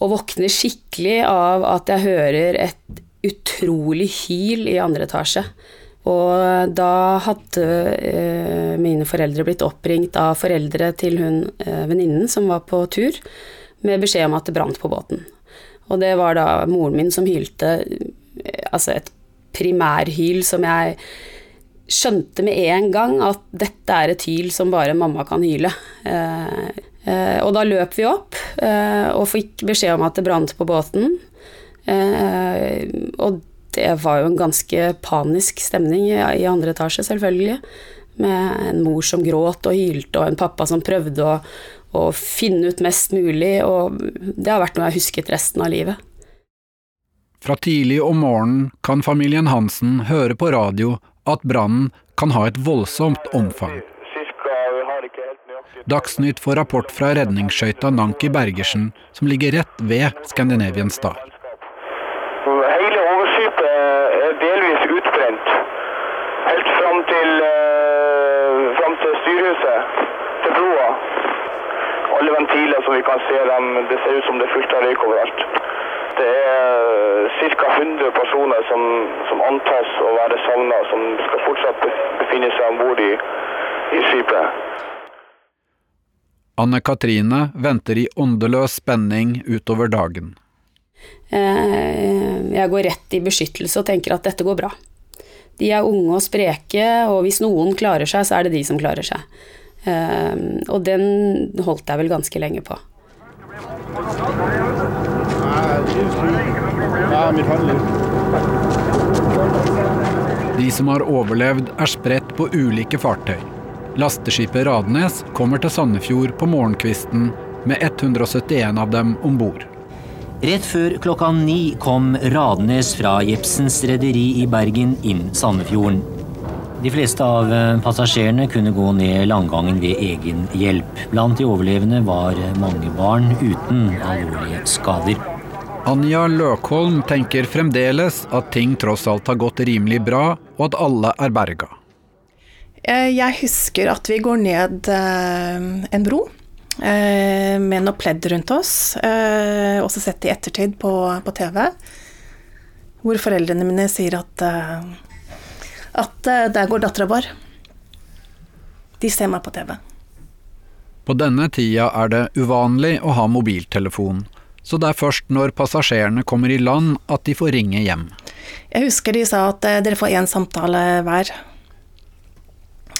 Og 0.03 0.17
våkner 0.17 0.51
skikkelig 0.51 1.21
av 1.31 1.63
at 1.77 1.95
jeg 1.95 2.09
hører 2.09 2.61
et 2.67 3.03
utrolig 3.25 4.11
hyl 4.27 4.67
i 4.67 4.81
andre 4.83 5.07
etasje. 5.07 5.47
Og 6.11 6.73
da 6.77 7.19
hadde 7.25 7.67
eh, 7.97 8.75
mine 8.81 9.07
foreldre 9.09 9.47
blitt 9.47 9.65
oppringt 9.65 10.19
av 10.21 10.37
foreldre 10.37 10.91
til 11.01 11.17
hun 11.21 11.39
eh, 11.65 11.85
venninnen 11.89 12.29
som 12.29 12.51
var 12.51 12.67
på 12.69 12.83
tur, 12.93 13.17
med 13.85 14.03
beskjed 14.05 14.29
om 14.29 14.37
at 14.37 14.49
det 14.49 14.57
brant 14.57 14.81
på 14.81 14.91
båten. 14.93 15.25
Og 15.89 16.01
det 16.01 16.13
var 16.21 16.37
da 16.37 16.49
moren 16.69 16.99
min 17.01 17.13
som 17.15 17.29
hylte, 17.29 17.79
eh, 18.45 18.67
altså 18.71 18.99
et 18.99 19.09
primærhyl 19.55 20.43
som 20.45 20.67
jeg 20.67 20.99
skjønte 21.85 22.45
med 22.45 22.59
en 22.69 22.91
gang 22.93 23.19
at 23.25 23.41
dette 23.53 23.97
er 23.97 24.13
et 24.13 24.27
hyl 24.29 24.51
som 24.53 24.73
bare 24.73 24.97
mamma 24.97 25.25
kan 25.29 25.45
hyle. 25.45 25.73
Eh, 26.05 26.69
eh, 27.09 27.39
og 27.41 27.55
da 27.57 27.65
løp 27.65 27.97
vi 27.97 28.07
opp 28.09 28.37
eh, 28.61 29.09
og 29.13 29.29
fikk 29.33 29.65
beskjed 29.73 29.97
om 29.97 30.05
at 30.05 30.21
det 30.21 30.27
brant 30.27 30.53
på 30.59 30.69
båten. 30.69 31.17
Eh, 31.89 32.85
og 33.21 33.41
det 33.75 33.91
var 34.05 34.23
jo 34.23 34.31
en 34.31 34.39
ganske 34.39 34.89
panisk 35.05 35.61
stemning 35.63 36.09
i, 36.13 36.19
i 36.41 36.49
andre 36.49 36.75
etasje, 36.75 37.05
selvfølgelig. 37.07 37.61
Med 38.23 38.69
en 38.71 38.83
mor 38.87 39.03
som 39.03 39.25
gråt 39.27 39.67
og 39.67 39.75
hylte, 39.75 40.21
og 40.21 40.29
en 40.29 40.39
pappa 40.39 40.67
som 40.71 40.83
prøvde 40.85 41.25
å, 41.27 41.39
å 41.99 42.09
finne 42.15 42.71
ut 42.71 42.83
mest 42.85 43.15
mulig. 43.17 43.57
Og 43.67 43.99
det 44.37 44.53
har 44.53 44.63
vært 44.63 44.79
noe 44.79 44.87
jeg 44.87 44.95
har 44.95 45.01
husket 45.01 45.33
resten 45.35 45.65
av 45.67 45.73
livet. 45.75 45.99
Fra 47.45 47.59
tidlig 47.61 47.99
om 48.01 48.23
morgenen 48.25 48.71
kan 48.87 49.03
familien 49.05 49.51
Hansen 49.53 50.07
høre 50.09 50.39
på 50.39 50.49
radio 50.55 50.95
at 51.29 51.43
brannen 51.45 51.91
kan 52.17 52.33
ha 52.33 52.47
et 52.49 52.57
voldsomt 52.57 53.27
omfang. 53.37 53.83
Dagsnytt 55.91 56.41
får 56.41 56.57
rapport 56.57 56.91
fra 56.93 57.11
redningsskøyta 57.19 57.91
Nanki 57.93 58.31
Bergersen, 58.33 58.93
som 59.13 59.29
ligger 59.29 59.53
rett 59.59 59.83
ved 59.91 60.25
Scandinavian 60.31 60.91
Star. 60.91 61.19
Hele 62.45 63.03
overskipet 63.13 64.17
er 64.25 64.35
delvis 64.41 64.87
utbrent. 64.97 65.53
Helt 66.55 66.69
fram 66.79 66.99
til, 67.11 67.31
uh, 67.43 68.59
fram 68.79 68.95
til 69.03 69.15
styrhuset, 69.23 70.03
til 70.45 70.53
broa. 70.59 70.89
Alle 72.17 72.35
ventiler 72.39 72.85
som 72.85 72.95
vi 72.95 73.03
kan 73.11 73.23
se 73.29 73.39
dem, 73.51 73.65
det 73.91 73.99
ser 74.03 74.19
ut 74.19 74.27
som 74.29 74.39
det 74.39 74.47
er 74.47 74.53
fullt 74.55 74.75
av 74.77 74.85
røyk 74.87 75.03
overalt. 75.09 75.41
Det 76.19 76.29
er 76.31 77.27
ca. 77.59 77.73
100 77.81 78.13
personer 78.21 78.63
som, 78.71 78.83
som, 79.29 79.43
antas 79.51 79.91
å 79.99 80.13
være 80.21 80.39
savna, 80.47 80.79
som 80.93 81.03
skal 81.25 81.45
fortsatt 81.49 81.83
befinne 82.23 82.53
seg 82.55 82.71
om 82.71 82.81
bord 82.85 83.03
i, 83.03 83.11
i 83.99 84.05
skipet. 84.13 84.81
Anne 86.63 86.79
Katrine 86.87 87.49
venter 87.67 87.99
i 87.99 88.09
åndeløs 88.15 88.79
spenning 88.79 89.41
utover 89.51 89.91
dagen. 89.91 90.37
Eh, 91.35 92.55
jeg 92.55 92.71
går 92.71 92.91
rett 92.93 93.19
i 93.19 93.25
beskyttelse 93.25 93.83
og 93.83 93.89
tenker 93.91 94.15
at 94.15 94.31
dette 94.31 94.47
går 94.47 94.63
bra. 94.63 94.71
De 95.61 95.71
er 95.71 95.87
unge 95.87 96.17
og 96.17 96.25
spreke, 96.25 96.87
og 97.11 97.23
hvis 97.27 97.41
noen 97.45 97.75
klarer 97.79 98.09
seg, 98.11 98.27
så 98.27 98.39
er 98.39 98.47
det 98.47 98.57
de 98.57 98.65
som 98.67 98.81
klarer 98.81 99.07
seg. 99.07 99.23
Eh, 99.85 100.35
og 100.73 100.85
den 100.87 101.05
holdt 101.65 101.89
jeg 101.89 102.01
vel 102.01 102.13
ganske 102.13 102.43
lenge 102.43 102.65
på. 102.65 102.79
De 110.59 110.71
som 110.71 110.89
har 110.91 111.05
overlevd, 111.07 111.71
er 111.79 111.91
spredt 111.91 112.35
på 112.39 112.49
ulike 112.55 112.99
fartøy. 112.99 113.39
Lasteskipet 114.01 114.67
Radnes 114.67 115.23
kommer 115.39 115.63
til 115.63 115.71
Sandefjord 115.71 116.35
på 116.41 116.49
morgenkvisten 116.51 117.29
med 117.69 117.83
171 117.83 118.81
av 118.81 118.91
dem 118.91 119.15
om 119.23 119.39
bord. 119.39 119.69
Rett 120.45 120.67
før 120.69 120.93
klokka 121.01 121.31
ni 121.33 121.73
kom 121.81 122.11
Radnes 122.35 122.91
fra 122.99 123.15
Jepsens 123.25 123.79
rederi 123.89 124.43
i 124.43 124.49
Bergen 124.51 124.91
inn 125.01 125.23
Sandefjorden. 125.33 126.03
De 126.85 126.93
fleste 126.93 127.25
av 127.25 127.49
eh, 127.49 127.79
passasjerene 127.81 128.45
kunne 128.53 128.75
gå 128.77 128.91
ned 128.99 129.31
landgangen 129.31 129.79
ved 129.81 130.03
egen 130.05 130.43
hjelp. 130.53 131.01
Blant 131.15 131.41
de 131.41 131.47
overlevende 131.49 132.03
var 132.05 132.37
mange 132.61 132.93
barn 132.99 133.31
uten 133.41 133.87
alvorlige 134.05 134.61
skader. 134.69 135.25
Anja 135.89 136.27
Løkholm 136.29 137.01
tenker 137.09 137.49
fremdeles 137.49 138.27
at 138.29 138.53
ting 138.53 138.77
tross 138.77 139.09
alt 139.09 139.33
har 139.33 139.41
gått 139.41 139.65
rimelig 139.65 140.03
bra, 140.05 140.35
og 140.59 140.69
at 140.69 140.81
alle 140.91 141.17
er 141.25 141.33
berga. 141.41 141.73
Eh, 142.85 143.15
jeg 143.17 143.41
husker 143.41 143.97
at 143.97 144.13
vi 144.13 144.21
går 144.21 144.45
ned 144.45 144.93
eh, 144.93 145.71
en 145.89 146.05
bro 146.05 146.27
med 146.79 147.85
noe 147.85 147.95
pledd 147.95 148.27
rundt 148.33 148.51
oss, 148.51 148.71
også 148.99 150.01
sett 150.03 150.27
i 150.27 150.33
ettertid 150.33 150.75
på, 150.83 150.91
på 151.23 151.35
TV, 151.39 151.61
hvor 153.05 153.21
foreldrene 153.23 153.67
mine 153.69 153.87
sier 153.93 154.17
at 154.19 154.43
at 155.95 156.27
uh, 156.27 156.47
der 156.53 156.69
går 156.69 156.83
dattera 156.85 157.09
vår. 157.11 157.29
De 159.03 159.11
ser 159.11 159.31
meg 159.31 159.45
på 159.45 159.53
TV. 159.55 159.75
På 161.05 161.17
denne 161.19 161.51
tida 161.53 161.91
er 161.93 162.11
det 162.13 162.23
uvanlig 162.39 162.97
å 163.05 163.15
ha 163.19 163.27
mobiltelefon, 163.29 164.25
så 164.65 164.81
det 164.81 164.91
er 164.91 165.01
først 165.01 165.29
når 165.29 165.53
passasjerene 165.57 166.25
kommer 166.25 166.53
i 166.53 166.61
land 166.61 166.97
at 167.13 167.27
de 167.29 167.35
får 167.37 167.53
ringe 167.55 167.83
hjem. 167.85 168.09
Jeg 168.73 168.89
husker 168.89 169.17
de 169.17 169.27
sa 169.29 169.47
at 169.53 169.61
dere 169.63 169.99
får 169.99 170.17
én 170.17 170.29
samtale 170.29 171.03
hver. 171.05 171.31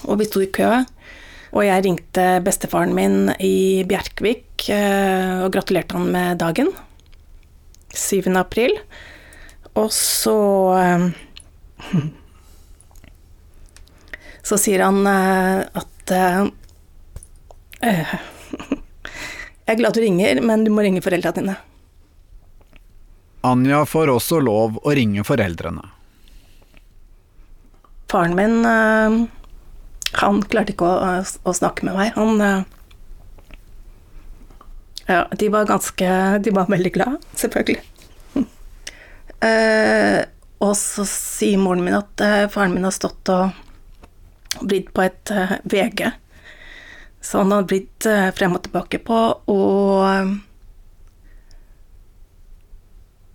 Og 0.05 0.21
vi 0.21 0.29
sto 0.29 0.43
i 0.45 0.51
kø, 0.53 0.85
og 1.55 1.63
jeg 1.63 1.85
ringte 1.87 2.25
bestefaren 2.43 2.95
min 2.97 3.31
i 3.39 3.85
Bjerkvik 3.87 4.67
uh, 4.75 5.45
og 5.47 5.53
gratulerte 5.55 5.95
han 5.99 6.09
med 6.11 6.41
dagen. 6.43 6.73
7. 7.95 8.27
april. 8.35 8.75
Og 9.79 9.91
så 9.95 10.35
så 14.45 14.59
sier 14.61 14.83
han 14.85 15.07
uh, 15.07 15.63
at 15.79 16.15
Jeg 19.65 19.73
er 19.73 19.79
glad 19.81 19.97
du 19.97 20.03
ringer, 20.03 20.41
men 20.45 20.65
du 20.67 20.71
må 20.75 20.83
ringe 20.85 21.01
foreldra 21.05 21.33
dine. 21.37 21.55
Anja 23.45 23.85
får 23.89 24.13
også 24.13 24.41
lov 24.41 24.79
å 24.81 24.93
ringe 24.97 25.25
foreldrene. 25.25 25.85
Faren 28.13 28.37
min 28.39 28.65
han 30.21 30.43
klarte 30.51 30.73
ikke 30.75 30.87
å, 30.87 30.95
å, 31.23 31.53
snakke 31.57 31.87
med 31.89 31.95
meg. 31.99 32.09
Han 32.19 32.65
Ja, 35.05 35.27
de 35.37 35.51
var 35.53 35.67
ganske 35.69 36.07
De 36.41 36.51
var 36.55 36.71
veldig 36.73 36.93
glad, 36.95 37.17
selvfølgelig. 37.37 37.83
og 40.65 40.73
så 40.81 41.05
sier 41.09 41.59
moren 41.61 41.85
min 41.85 41.99
at 41.99 42.23
faren 42.55 42.73
min 42.73 42.87
har 42.89 42.95
stått 42.95 43.29
og 43.35 43.45
blitt 44.61 44.93
på 44.95 45.03
et 45.03 45.31
uh, 45.31 45.53
eh, 45.53 45.59
VG. 45.65 46.11
Så 47.21 47.39
han 47.39 47.53
har 47.53 47.63
uh, 48.07 48.31
frem 48.37 48.57
og 48.57 48.63
tilbake 48.67 48.99
på, 48.99 49.21
og 49.51 50.05
uh, 50.05 50.35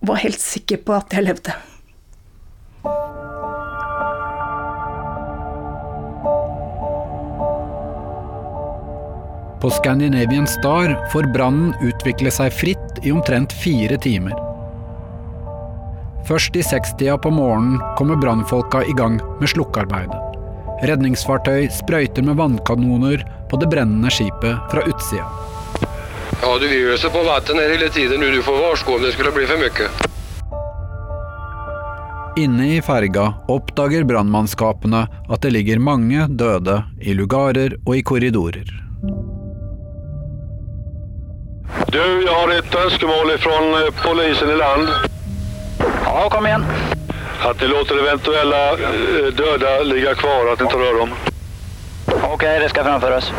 var 0.00 0.22
helt 0.24 0.40
sikker 0.40 0.76
på 0.86 0.92
at 0.96 1.12
jeg 1.12 1.26
levde. 1.26 1.52
På 9.60 9.70
Scandinavian 9.70 10.46
Star 10.46 11.10
får 11.12 11.22
brannen 11.34 11.74
utvikle 11.84 12.30
seg 12.32 12.52
fritt 12.52 13.02
i 13.04 13.12
omtrent 13.12 13.52
fire 13.52 13.98
timer. 14.00 14.32
Først 16.28 16.56
i 16.56 16.62
sekstida 16.64 17.18
på 17.20 17.32
morgenen 17.34 17.76
kommer 17.98 18.16
brannfolka 18.16 18.80
i 18.88 18.96
gang 18.96 19.18
med 19.40 19.52
slukkearbeidet. 19.52 20.16
Redningsfartøy 20.88 21.68
sprøyter 21.76 22.24
med 22.24 22.40
vannkanoner 22.40 23.26
på 23.50 23.60
det 23.60 23.68
brennende 23.68 24.08
skipet 24.08 24.72
fra 24.72 24.86
utsida. 24.88 25.28
Ja, 26.40 26.56
du 26.56 26.64
vil 26.64 26.94
øse 26.94 27.12
på 27.12 27.20
vann 27.28 27.56
ned 27.56 27.74
hele 27.76 27.92
tiden. 27.92 28.24
Du 28.32 28.42
får 28.42 28.62
varsko 28.64 28.96
om 28.96 29.04
det 29.04 29.12
skulle 29.12 29.36
bli 29.36 29.44
for 29.44 29.60
mye. 29.60 29.92
Inne 32.40 32.76
i 32.78 32.80
ferga 32.80 33.34
oppdager 33.52 34.08
brannmannskapene 34.08 35.04
at 35.28 35.42
det 35.44 35.52
ligger 35.52 35.82
mange 35.82 36.30
døde 36.32 36.80
i 37.02 37.12
lugarer 37.12 37.76
og 37.84 37.98
i 37.98 38.06
korridorer. 38.06 38.89
Du, 41.90 42.00
jeg 42.00 42.34
har 42.34 42.52
et 42.54 42.74
ønskemål 42.84 43.34
fra 43.42 43.56
eh, 43.80 43.90
politiet 44.02 44.54
i 44.54 44.58
land. 44.58 44.88
Ja, 46.04 46.28
kom 46.30 46.46
igjen. 46.46 46.66
At 47.46 47.58
de 47.58 47.66
låter 47.66 47.98
eventuelle 47.98 48.60
døde 49.32 49.72
ligge 49.88 50.14
kvar, 50.20 50.52
at 50.52 50.60
de 50.60 50.68
ikke 50.68 50.80
rører 50.80 51.04
dem. 51.06 51.14
Ok, 52.30 52.42
det 52.42 52.68
skal 52.70 52.84
framføres. 52.84 53.32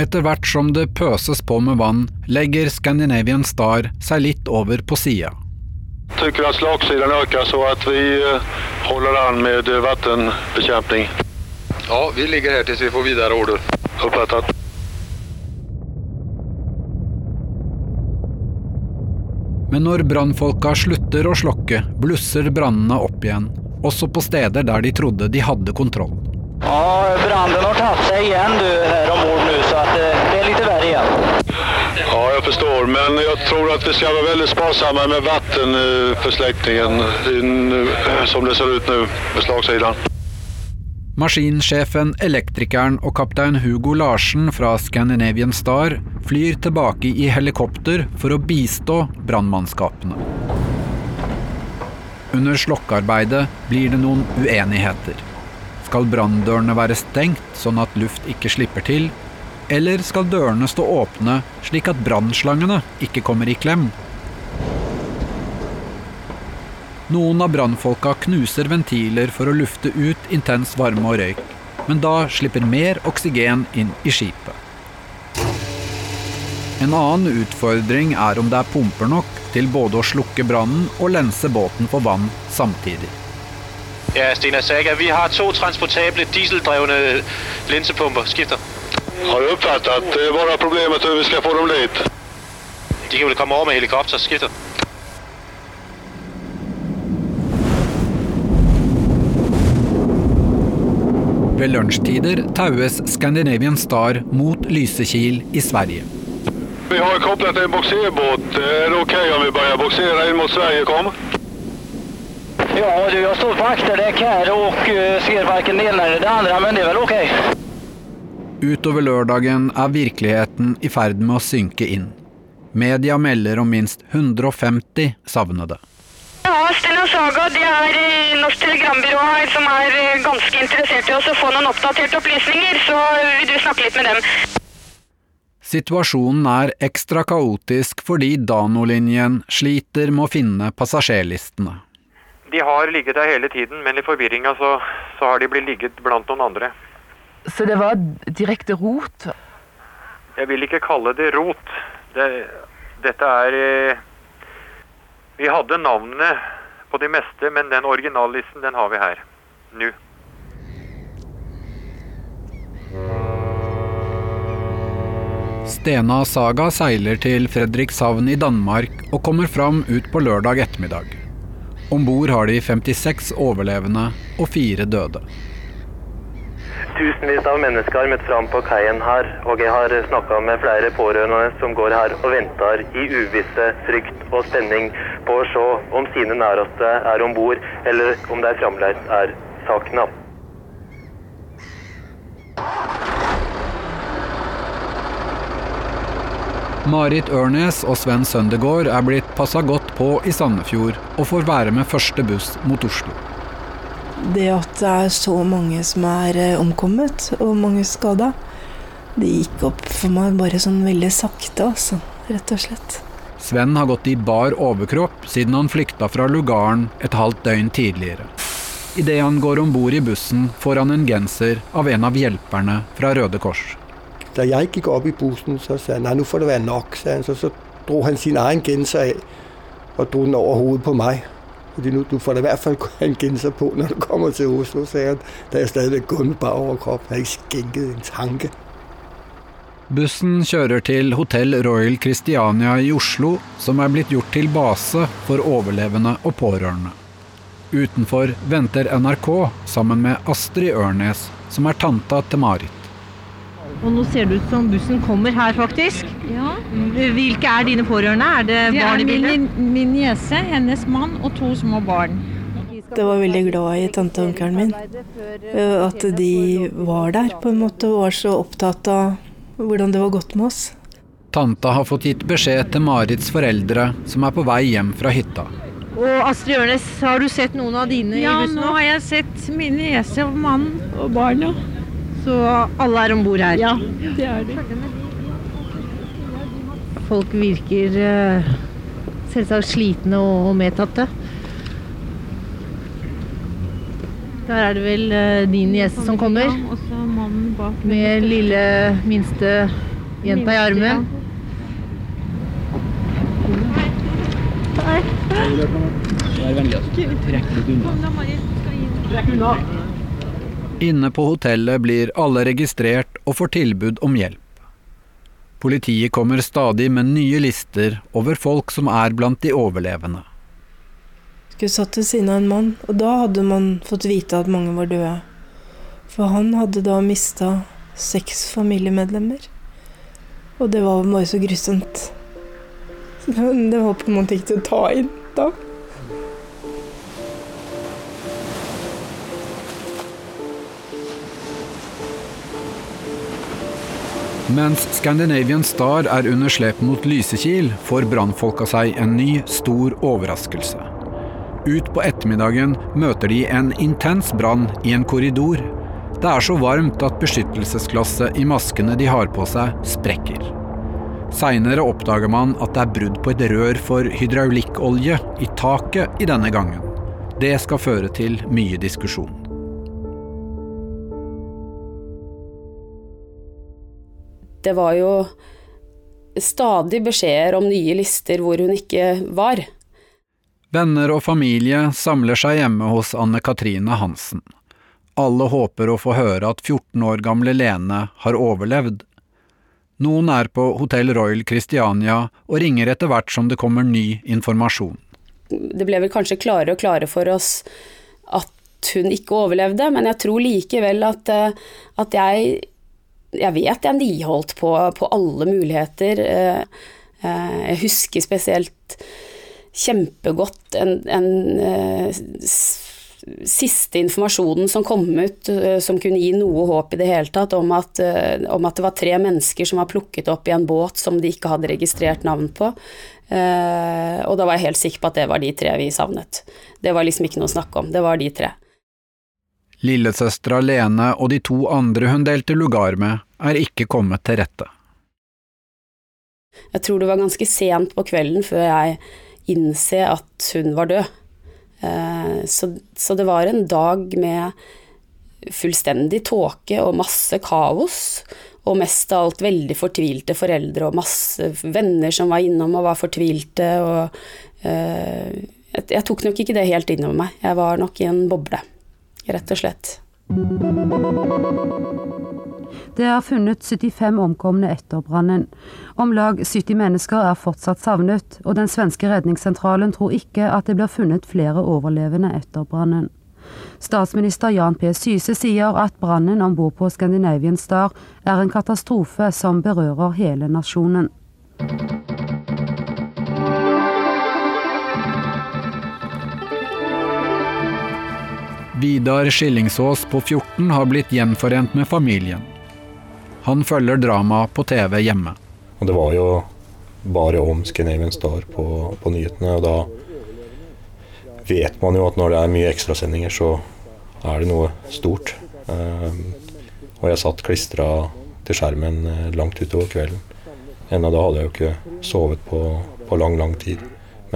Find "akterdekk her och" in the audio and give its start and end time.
113.70-114.90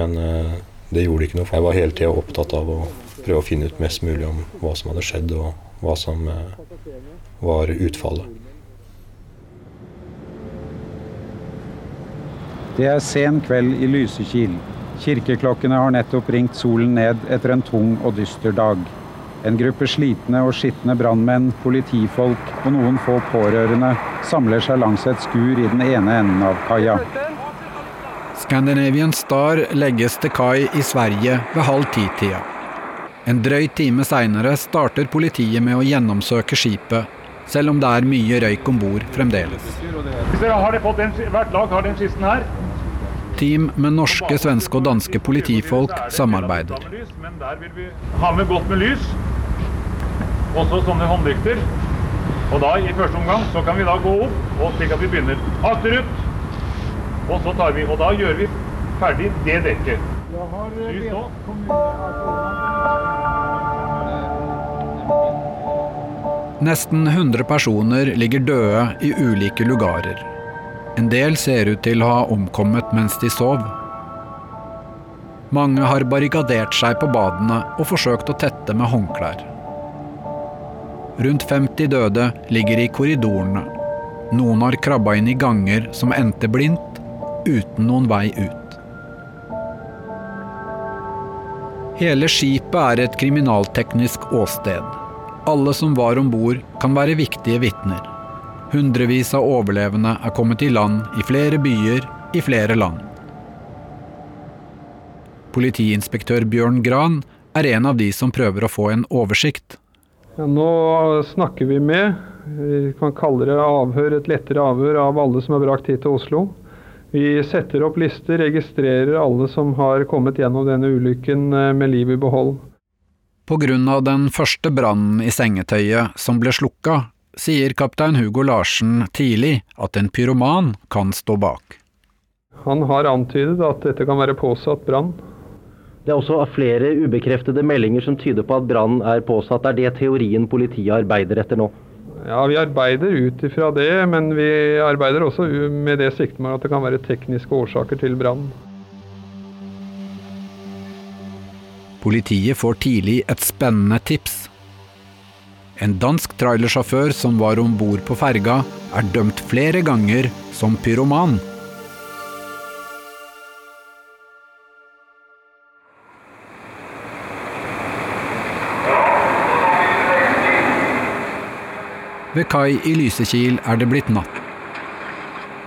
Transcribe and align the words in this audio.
Men 0.00 0.16
uh, 0.16 0.56
det 0.88 1.04
gjorde 1.04 1.28
ikke 1.28 1.42
noe, 1.42 1.50
for 1.52 1.60
jeg 1.60 1.68
var 1.68 1.78
hele 1.82 1.98
tida 2.00 2.16
opptatt 2.16 2.56
av 2.56 2.72
å 2.78 2.80
prøve 3.28 3.42
å 3.42 3.44
finne 3.44 3.68
ut 3.68 3.80
mest 3.82 4.00
mulig 4.06 4.24
om 4.24 4.40
hva 4.62 4.72
som 4.78 4.92
hadde 4.92 5.04
skjedd, 5.04 5.32
og 5.36 5.84
hva 5.84 5.94
som 6.00 6.24
uh, 6.32 6.56
var 7.44 7.68
utfallet. 7.68 8.36
Det 12.78 12.86
er 12.86 13.02
sen 13.02 13.42
kveld 13.44 13.82
i 13.82 13.88
Lysekil. 13.90 14.54
Kirkeklokkene 15.02 15.76
har 15.82 15.92
nettopp 15.94 16.30
ringt 16.30 16.56
solen 16.56 16.94
ned 16.96 17.20
etter 17.28 17.52
en 17.52 17.64
tung 17.66 17.96
og 18.06 18.16
dyster 18.16 18.54
dag. 18.54 18.80
En 19.46 19.58
gruppe 19.58 19.86
slitne 19.86 20.40
og 20.46 20.54
skitne 20.58 20.96
brannmenn, 20.98 21.52
politifolk 21.62 22.52
og 22.64 22.72
noen 22.74 22.98
få 23.04 23.18
pårørende 23.30 23.92
samler 24.26 24.62
seg 24.64 24.80
langs 24.82 25.06
et 25.10 25.22
skur 25.26 25.58
i 25.58 25.66
den 25.68 25.82
ene 25.84 26.20
enden 26.22 26.46
av 26.48 26.58
kaia. 26.70 26.98
Scandinavian 28.38 29.14
Star 29.14 29.66
legges 29.74 30.18
til 30.22 30.34
kai 30.34 30.68
i 30.70 30.86
Sverige 30.86 31.42
ved 31.54 31.66
halv 31.66 31.90
ti-tida. 31.94 32.57
En 33.28 33.42
drøy 33.44 33.66
time 33.76 34.06
seinere 34.08 34.54
starter 34.56 35.04
politiet 35.12 35.60
med 35.60 35.76
å 35.76 35.82
gjennomsøke 35.84 36.56
skipet, 36.56 37.10
selv 37.52 37.74
om 37.74 37.80
det 37.82 37.88
er 37.98 38.06
mye 38.08 38.38
røyk 38.40 38.68
om 38.70 38.78
bord 38.80 39.04
fremdeles. 39.12 39.66
Har 40.40 40.78
hvert 40.80 41.52
lag 41.52 41.74
har 41.74 41.84
den 41.84 41.98
kisten 41.98 42.24
her. 42.24 42.46
Team 43.36 43.68
med 43.76 43.98
norske, 43.98 44.32
svenske 44.40 44.80
og 44.80 44.86
danske 44.88 45.20
politifolk 45.20 45.92
samarbeider. 46.08 46.88
Men 47.20 47.36
der 47.42 47.60
vil 47.60 47.74
vi 47.76 47.90
ha 48.22 48.32
med 48.32 48.48
godt 48.48 48.64
med 48.72 48.80
lys. 48.86 49.04
Også 50.56 50.80
sånne 50.88 51.10
håndlykter. 51.12 51.60
Og 52.48 52.62
da 52.64 52.72
i 52.80 52.96
første 52.96 53.20
omgang 53.20 53.44
så 53.52 53.60
kan 53.66 53.76
vi 53.76 53.84
da 53.90 53.98
gå 54.08 54.14
opp 54.24 54.62
og 54.64 54.78
slik 54.78 54.96
at 54.96 55.04
vi 55.04 55.12
begynner 55.12 55.36
akterut. 55.68 56.24
Og 57.28 57.44
så 57.44 57.52
tar 57.60 57.76
vi, 57.76 57.84
og 57.84 58.00
da 58.00 58.08
gjør 58.16 58.40
vi 58.40 58.48
ferdig 59.02 59.28
det 59.44 59.60
dekket. 59.68 60.14
Lys 60.88 61.12
nå. 61.12 61.22
Nesten 66.60 67.06
100 67.06 67.44
personer 67.44 68.08
ligger 68.18 68.40
døde 68.40 68.80
i 69.00 69.12
ulike 69.14 69.62
lugarer. 69.62 70.18
En 70.98 71.06
del 71.06 71.36
ser 71.38 71.70
ut 71.70 71.84
til 71.86 72.02
å 72.02 72.08
ha 72.10 72.24
omkommet 72.34 72.90
mens 72.96 73.14
de 73.22 73.30
sov. 73.30 73.62
Mange 75.54 75.86
har 75.86 76.08
barrikadert 76.10 76.74
seg 76.74 76.98
på 76.98 77.06
badene 77.14 77.60
og 77.78 77.86
forsøkt 77.92 78.34
å 78.34 78.38
tette 78.42 78.74
med 78.74 78.90
håndklær. 78.90 79.46
Rundt 81.22 81.46
50 81.46 81.94
døde 81.94 82.28
ligger 82.50 82.82
i 82.82 82.90
korridorene. 82.90 83.62
Noen 84.34 84.66
har 84.66 84.82
krabba 84.82 85.14
inn 85.14 85.30
i 85.30 85.38
ganger 85.38 85.86
som 85.94 86.10
endte 86.12 86.50
blindt, 86.50 87.02
uten 87.46 87.86
noen 87.86 88.10
vei 88.10 88.32
ut. 88.34 88.78
Hele 92.02 92.26
skipet 92.26 92.82
er 92.82 93.06
et 93.06 93.18
kriminalteknisk 93.18 94.32
åsted. 94.34 94.98
Alle 95.48 95.72
som 95.74 95.94
var 95.94 96.18
om 96.18 96.26
bord, 96.30 96.58
kan 96.80 96.92
være 96.92 97.14
viktige 97.16 97.62
vitner. 97.62 98.02
Hundrevis 98.68 99.30
av 99.32 99.46
overlevende 99.48 100.10
er 100.20 100.34
kommet 100.36 100.60
i 100.60 100.68
land 100.68 101.06
i 101.16 101.24
flere 101.24 101.56
byer 101.64 102.04
i 102.36 102.42
flere 102.44 102.76
land. 102.76 102.98
Politiinspektør 105.56 106.44
Bjørn 106.52 106.82
Gran 106.84 107.22
er 107.56 107.70
en 107.70 107.88
av 107.88 107.96
de 107.96 108.10
som 108.12 108.28
prøver 108.28 108.68
å 108.68 108.72
få 108.74 108.90
en 108.92 109.06
oversikt. 109.08 109.78
Ja, 110.36 110.44
nå 110.44 110.68
snakker 111.32 111.72
vi 111.72 111.80
med, 111.80 112.20
vi 112.60 112.92
kan 113.00 113.16
kalle 113.16 113.48
det 113.48 113.56
avhør, 113.56 114.20
et 114.20 114.28
lettere 114.28 114.68
avhør 114.74 115.00
av 115.08 115.24
alle 115.24 115.40
som 115.40 115.56
er 115.56 115.64
brakt 115.64 115.88
hit 115.88 116.04
til 116.04 116.20
Oslo. 116.20 116.44
Vi 117.16 117.38
setter 117.48 117.88
opp 117.88 117.96
lister, 117.96 118.36
registrerer 118.44 119.16
alle 119.16 119.48
som 119.48 119.72
har 119.80 120.04
kommet 120.12 120.36
gjennom 120.36 120.68
denne 120.68 120.92
ulykken 120.92 121.54
eh, 121.56 121.72
med 121.72 121.96
liv 121.96 122.12
i 122.12 122.20
behold. 122.20 122.58
Pga. 123.48 124.00
den 124.04 124.28
første 124.28 124.68
brannen 124.68 125.22
i 125.24 125.30
sengetøyet 125.32 126.18
som 126.20 126.36
ble 126.36 126.52
slukka, 126.52 127.08
sier 127.32 127.72
kaptein 127.72 128.18
Hugo 128.20 128.42
Larsen 128.44 129.06
tidlig 129.16 129.62
at 129.80 129.96
en 129.96 130.10
pyroman 130.12 130.74
kan 130.92 131.14
stå 131.16 131.38
bak. 131.40 131.78
Han 132.66 132.84
har 132.90 133.08
antydet 133.08 133.64
at 133.64 133.80
dette 133.86 134.04
kan 134.04 134.20
være 134.20 134.36
påsatt 134.36 134.84
brann. 134.84 135.14
Det 136.04 136.12
er 136.12 136.20
også 136.20 136.44
flere 136.52 136.92
ubekreftede 137.06 137.64
meldinger 137.64 138.04
som 138.04 138.20
tyder 138.20 138.44
på 138.44 138.60
at 138.60 138.68
brannen 138.68 139.00
er 139.00 139.24
påsatt. 139.24 139.64
Er 139.64 139.80
det 139.80 139.96
teorien 139.96 140.44
politiet 140.44 140.92
arbeider 141.00 141.40
etter 141.40 141.56
nå? 141.56 141.70
Ja, 142.28 142.44
Vi 142.52 142.60
arbeider 142.60 143.16
ut 143.16 143.48
ifra 143.48 143.72
det, 143.72 143.90
men 144.12 144.34
vi 144.36 144.76
arbeider 144.84 145.24
også 145.24 145.48
med 145.72 146.04
det 146.04 146.12
siktemål 146.20 146.58
at 146.58 146.66
det 146.66 146.74
kan 146.76 146.84
være 146.84 147.00
tekniske 147.00 147.48
årsaker 147.64 147.96
til 147.96 148.12
brannen. 148.20 148.52
Politiet 152.08 152.56
får 152.56 152.78
tidlig 152.80 153.18
et 153.28 153.42
spennende 153.44 153.98
tips. 154.00 154.46
En 155.84 155.98
dansk 156.00 156.32
trailersjåfør 156.40 157.12
som 157.12 157.36
var 157.36 157.60
om 157.60 157.74
bord 157.76 158.00
på 158.08 158.14
ferga, 158.16 158.62
er 158.96 159.10
dømt 159.12 159.42
flere 159.50 159.82
ganger 159.84 160.30
som 160.56 160.78
pyroman. 160.80 161.36
Ved 172.32 172.48
kai 172.48 172.78
i 172.88 172.96
Lysekil 173.02 173.60
er 173.68 173.76
det 173.76 173.90
blitt 173.92 174.08
natt. 174.08 174.40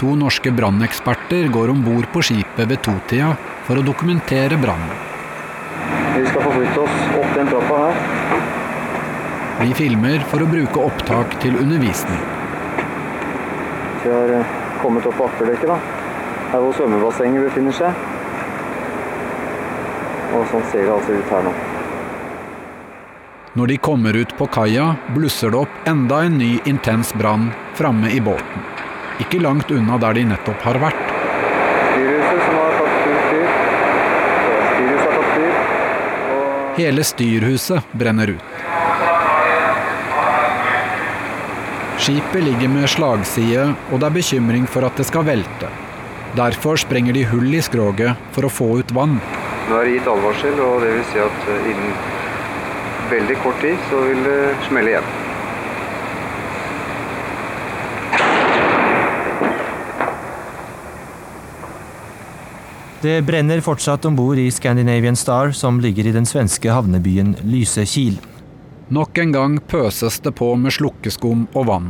To 0.01 0.17
norske 0.17 0.49
branneksperter 0.58 1.54
går 1.54 1.77
om 1.77 1.86
bord 1.86 2.10
på 2.10 2.25
skipet 2.25 2.65
ved 2.65 2.82
totida 2.82 3.36
for 3.69 3.77
å 3.77 3.86
dokumentere 3.86 4.58
brannen. 4.58 5.11
Vi 6.17 6.26
skal 6.28 6.43
forflytte 6.43 6.84
oss 6.84 7.00
opp 7.21 7.34
den 7.36 7.50
trappa 7.52 7.80
her. 7.86 7.95
Vi 9.62 9.74
filmer 9.78 10.24
for 10.32 10.43
å 10.43 10.50
bruke 10.50 10.86
opptak 10.89 11.36
til 11.43 11.58
undervisning. 11.62 12.21
Vi 14.04 14.10
har 14.10 14.34
eh, 14.39 14.56
kommet 14.82 15.06
opp 15.06 15.19
på 15.19 15.28
akterdekket, 15.30 15.69
da. 15.69 15.78
Her 16.52 16.63
hvor 16.65 16.74
svømmebassenget 16.80 17.45
befinner 17.50 17.76
seg. 17.78 18.08
Og 20.32 20.47
sånn 20.50 20.65
ser 20.71 20.88
det 20.88 20.95
altså 20.95 21.19
ut 21.19 21.36
her 21.36 21.45
nå. 21.45 21.54
Når 23.60 23.67
de 23.67 23.76
kommer 23.84 24.15
ut 24.15 24.32
på 24.39 24.45
kaia, 24.47 24.86
blusser 25.12 25.52
det 25.52 25.60
opp 25.60 25.88
enda 25.91 26.21
en 26.24 26.38
ny 26.39 26.54
intens 26.71 27.12
brann 27.19 27.50
framme 27.76 28.08
i 28.15 28.21
båten. 28.24 28.63
Ikke 29.19 29.41
langt 29.43 29.71
unna 29.76 29.97
der 30.00 30.15
de 30.15 30.24
nettopp 30.30 30.63
har 30.63 30.80
vært. 30.80 31.02
Styrhuset 31.91 32.45
som 32.45 32.56
har 32.56 32.78
tatt 32.80 32.95
fyr. 33.04 33.43
Styrhuset 34.69 35.04
har 35.04 35.17
tatt 35.17 35.34
fyr. 35.36 35.54
Hele 36.77 37.03
styrhuset 37.03 37.84
brenner 37.91 38.27
ut. 38.27 38.43
Skipet 42.01 42.43
ligger 42.43 42.71
med 42.71 42.89
slagside, 42.89 43.65
og 43.91 43.99
det 43.99 44.07
er 44.07 44.15
bekymring 44.15 44.63
for 44.65 44.88
at 44.88 44.95
det 44.97 45.05
skal 45.10 45.25
velte. 45.27 45.69
Derfor 46.38 46.79
sprenger 46.79 47.13
de 47.13 47.25
hull 47.27 47.51
i 47.53 47.62
skroget 47.62 48.15
for 48.31 48.47
å 48.47 48.53
få 48.53 48.69
ut 48.79 48.93
vann. 48.95 49.19
Nå 49.67 49.81
er 49.81 49.89
det 49.89 49.97
gitt 49.97 50.07
advarsel, 50.13 50.63
og 50.63 50.79
det 50.86 50.93
vil 50.95 51.03
si 51.12 51.19
at 51.21 51.51
eh, 51.51 51.67
innen 51.73 51.93
veldig 53.12 53.38
kort 53.43 53.60
tid 53.62 53.84
så 53.91 53.99
vil 54.07 54.23
det 54.25 54.39
smelle 54.69 54.95
igjen. 54.95 55.12
Det 63.02 63.22
brenner 63.26 63.64
fortsatt 63.66 64.06
om 64.06 64.16
bord 64.16 64.38
i 64.38 64.52
Scandinavian 64.54 65.16
Star, 65.16 65.52
som 65.52 65.80
ligger 65.82 66.06
i 66.06 66.12
den 66.14 66.28
svenske 66.30 66.70
havnebyen 66.70 67.34
Lysekil. 67.50 68.20
Nok 68.94 69.18
en 69.24 69.32
gang 69.34 69.56
pøses 69.72 70.20
det 70.22 70.36
på 70.38 70.52
med 70.54 70.76
slukkeskum 70.76 71.48
og 71.58 71.66
vann. 71.72 71.88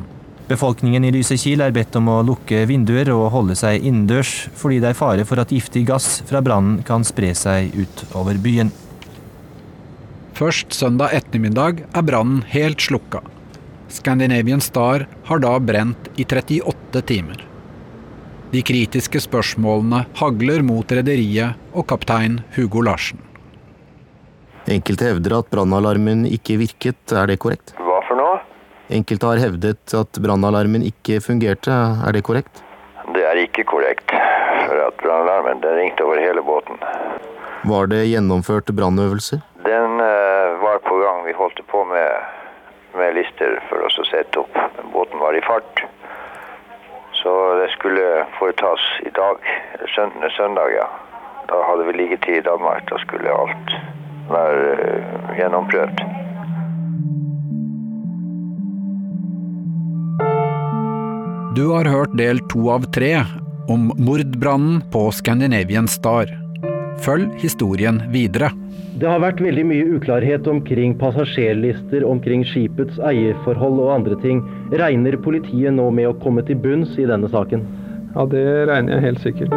Befolkningen 0.47 1.03
i 1.03 1.11
Lysekil 1.11 1.65
er 1.65 1.75
bedt 1.75 1.97
om 1.99 2.07
å 2.13 2.21
lukke 2.23 2.63
vinduer 2.69 3.11
og 3.11 3.27
holde 3.35 3.59
seg 3.59 3.83
innendørs, 3.83 4.31
fordi 4.55 4.79
det 4.79 4.93
er 4.93 4.99
fare 5.01 5.27
for 5.27 5.43
at 5.43 5.51
giftig 5.51 5.83
gass 5.91 6.21
fra 6.31 6.39
brannen 6.39 6.79
kan 6.87 7.03
spre 7.03 7.33
seg 7.35 7.75
utover 7.75 8.39
byen. 8.39 8.71
Først 10.39 10.71
søndag 10.71 11.11
ettermiddag 11.19 11.83
er 11.91 12.07
brannen 12.07 12.39
helt 12.55 12.79
slukka. 12.79 13.19
Scandinavian 13.91 14.63
Star 14.63 15.09
har 15.27 15.43
da 15.43 15.57
brent 15.59 16.07
i 16.15 16.23
38 16.23 17.03
timer. 17.11 17.50
De 18.51 18.59
kritiske 18.67 19.21
spørsmålene 19.23 20.01
hagler 20.19 20.63
mot 20.67 20.89
rederiet 20.91 21.55
og 21.71 21.85
kaptein 21.87 22.41
Hugo 22.57 22.81
Larsen. 22.83 23.21
Enkelte 24.67 25.07
hevder 25.07 25.37
at 25.37 25.47
brannalarmen 25.53 26.25
ikke 26.27 26.57
virket, 26.59 27.13
er 27.15 27.31
det 27.31 27.37
korrekt? 27.39 27.71
Hva 27.79 28.01
for 28.09 28.19
noe? 28.19 28.41
Enkelte 28.91 29.29
har 29.29 29.39
hevdet 29.39 29.95
at 29.95 30.19
brannalarmen 30.19 30.83
ikke 30.83 31.21
fungerte, 31.23 31.71
er 31.71 32.11
det 32.11 32.25
korrekt? 32.27 32.59
Det 33.15 33.23
er 33.29 33.39
ikke 33.39 33.63
korrekt. 33.71 34.11
For 34.11 34.83
at 34.83 34.99
brannalarmen 34.99 35.63
ringte 35.79 36.03
over 36.03 36.19
hele 36.19 36.43
båten. 36.43 36.83
Var 37.71 37.87
det 37.93 38.03
gjennomført 38.11 38.75
brannøvelser? 38.75 39.39
Den 39.63 40.03
uh, 40.03 40.59
var 40.59 40.83
på 40.83 40.99
gang. 40.99 41.23
Vi 41.23 41.39
holdt 41.39 41.63
på 41.71 41.85
med, 41.87 42.29
med 42.99 43.15
lister 43.15 43.61
for 43.71 43.87
oss 43.87 43.95
å 44.01 44.07
sette 44.11 44.43
opp. 44.43 44.59
Båten 44.91 45.23
var 45.23 45.39
i 45.39 45.43
fart. 45.47 45.85
Skulle 47.81 48.25
foretas 48.39 48.79
i 49.01 49.09
dag, 49.09 49.37
søndag, 49.95 50.31
søndag 50.37 50.69
ja. 50.69 50.89
Da 51.49 51.63
hadde 51.65 51.83
vi 51.87 51.93
liggetid 51.93 52.35
i 52.35 52.41
Danmark. 52.45 52.83
Da 52.89 52.97
skulle 53.01 53.31
alt 53.33 53.71
være 54.29 54.75
uh, 54.77 55.31
gjennomprøvd. 55.39 56.03
Du 61.57 61.63
har 61.73 61.89
hørt 61.89 62.13
del 62.21 62.43
to 62.53 62.69
av 62.69 62.85
tre 62.93 63.15
om 63.65 63.89
mordbrannen 63.97 64.85
på 64.93 65.07
Scandinavian 65.17 65.89
Star. 65.89 66.29
Følg 67.01 67.33
historien 67.41 68.01
videre. 68.13 68.51
Det 69.01 69.07
har 69.09 69.21
vært 69.23 69.39
veldig 69.41 69.63
mye 69.65 69.85
uklarhet 69.95 70.47
omkring 70.51 70.93
passasjerlister, 70.99 72.03
omkring 72.05 72.43
skipets 72.45 72.99
eierforhold 73.01 73.79
og 73.81 73.93
andre 73.95 74.17
ting. 74.21 74.43
Regner 74.77 75.17
politiet 75.23 75.73
nå 75.73 75.87
med 75.95 76.11
å 76.11 76.17
komme 76.21 76.43
til 76.45 76.59
bunns 76.61 76.93
i 77.01 77.07
denne 77.09 77.31
saken? 77.31 77.65
Ja, 78.13 78.27
det 78.29 78.45
regner 78.69 78.97
jeg 78.97 79.07
helt 79.07 79.23
sikkert. 79.23 79.55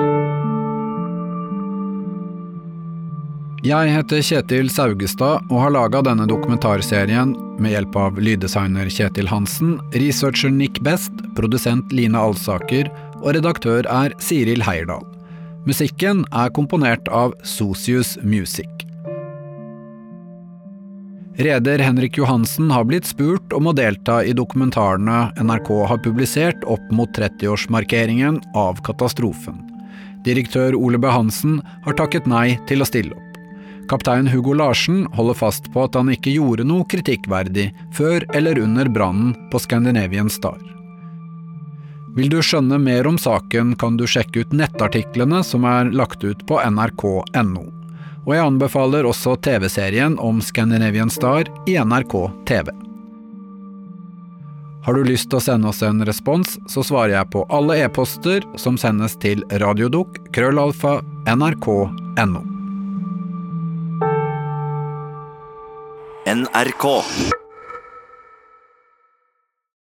Jeg 3.64 3.94
heter 3.94 4.20
Kjetil 4.20 4.68
Saugestad 4.68 5.46
og 5.48 5.56
har 5.62 5.72
laga 5.72 6.02
denne 6.04 6.26
dokumentarserien 6.28 7.32
med 7.56 7.72
hjelp 7.72 7.96
av 7.96 8.20
lyddesigner 8.20 8.90
Kjetil 8.92 9.30
Hansen, 9.30 9.78
researcher 9.96 10.52
Nick 10.52 10.82
Best, 10.84 11.24
produsent 11.36 11.92
Line 11.96 12.20
Alsaker 12.20 12.92
og 13.22 13.32
redaktør 13.38 13.88
er 13.88 14.12
Siril 14.20 14.64
Heierdal. 14.68 15.13
Musikken 15.64 16.26
er 16.28 16.50
komponert 16.52 17.06
av 17.08 17.32
Socius 17.40 18.18
Music. 18.20 18.68
Reder 21.40 21.80
Henrik 21.80 22.18
Johansen 22.20 22.68
har 22.70 22.84
blitt 22.84 23.08
spurt 23.08 23.54
om 23.56 23.70
å 23.70 23.72
delta 23.72 24.18
i 24.20 24.34
dokumentarene 24.36 25.32
NRK 25.40 25.70
har 25.88 26.02
publisert 26.04 26.66
opp 26.68 26.84
mot 26.92 27.08
30-årsmarkeringen 27.16 28.42
av 28.52 28.84
katastrofen. 28.84 29.56
Direktør 30.28 30.76
Ole 30.76 31.00
B. 31.00 31.08
Hansen 31.08 31.62
har 31.88 31.96
takket 31.96 32.28
nei 32.28 32.58
til 32.68 32.84
å 32.84 32.90
stille 32.90 33.16
opp. 33.16 33.40
Kaptein 33.88 34.28
Hugo 34.28 34.52
Larsen 34.52 35.06
holder 35.16 35.40
fast 35.40 35.72
på 35.72 35.88
at 35.88 35.96
han 35.96 36.12
ikke 36.12 36.36
gjorde 36.36 36.68
noe 36.68 36.84
kritikkverdig 36.92 37.70
før 37.96 38.28
eller 38.36 38.60
under 38.60 38.92
brannen 38.92 39.32
på 39.48 39.64
Scandinavian 39.64 40.28
Star. 40.28 40.73
Vil 42.14 42.30
du 42.30 42.38
skjønne 42.42 42.78
mer 42.78 43.06
om 43.10 43.16
saken, 43.18 43.74
kan 43.76 43.96
du 43.98 44.06
sjekke 44.06 44.44
ut 44.44 44.52
nettartiklene 44.54 45.42
som 45.42 45.66
er 45.66 45.90
lagt 45.90 46.22
ut 46.22 46.46
på 46.46 46.60
nrk.no. 46.62 47.64
Og 48.24 48.32
jeg 48.32 48.46
anbefaler 48.46 49.04
også 49.08 49.34
TV-serien 49.42 50.14
om 50.22 50.38
Scandinavian 50.40 51.10
Star 51.10 51.50
i 51.68 51.74
NRK 51.74 52.14
TV. 52.48 52.70
Har 54.84 54.94
du 54.94 55.04
lyst 55.08 55.30
til 55.32 55.40
å 55.40 55.42
sende 55.42 55.70
oss 55.72 55.82
en 55.82 56.04
respons, 56.04 56.58
så 56.68 56.84
svarer 56.84 57.16
jeg 57.16 57.30
på 57.32 57.44
alle 57.52 57.78
e-poster 57.82 58.44
som 58.60 58.76
sendes 58.80 59.16
til 59.20 59.42
radiodok 59.60 60.20
krøllalfa 60.36 60.98
nrk.no. 61.34 62.44
NRK. 66.24 66.84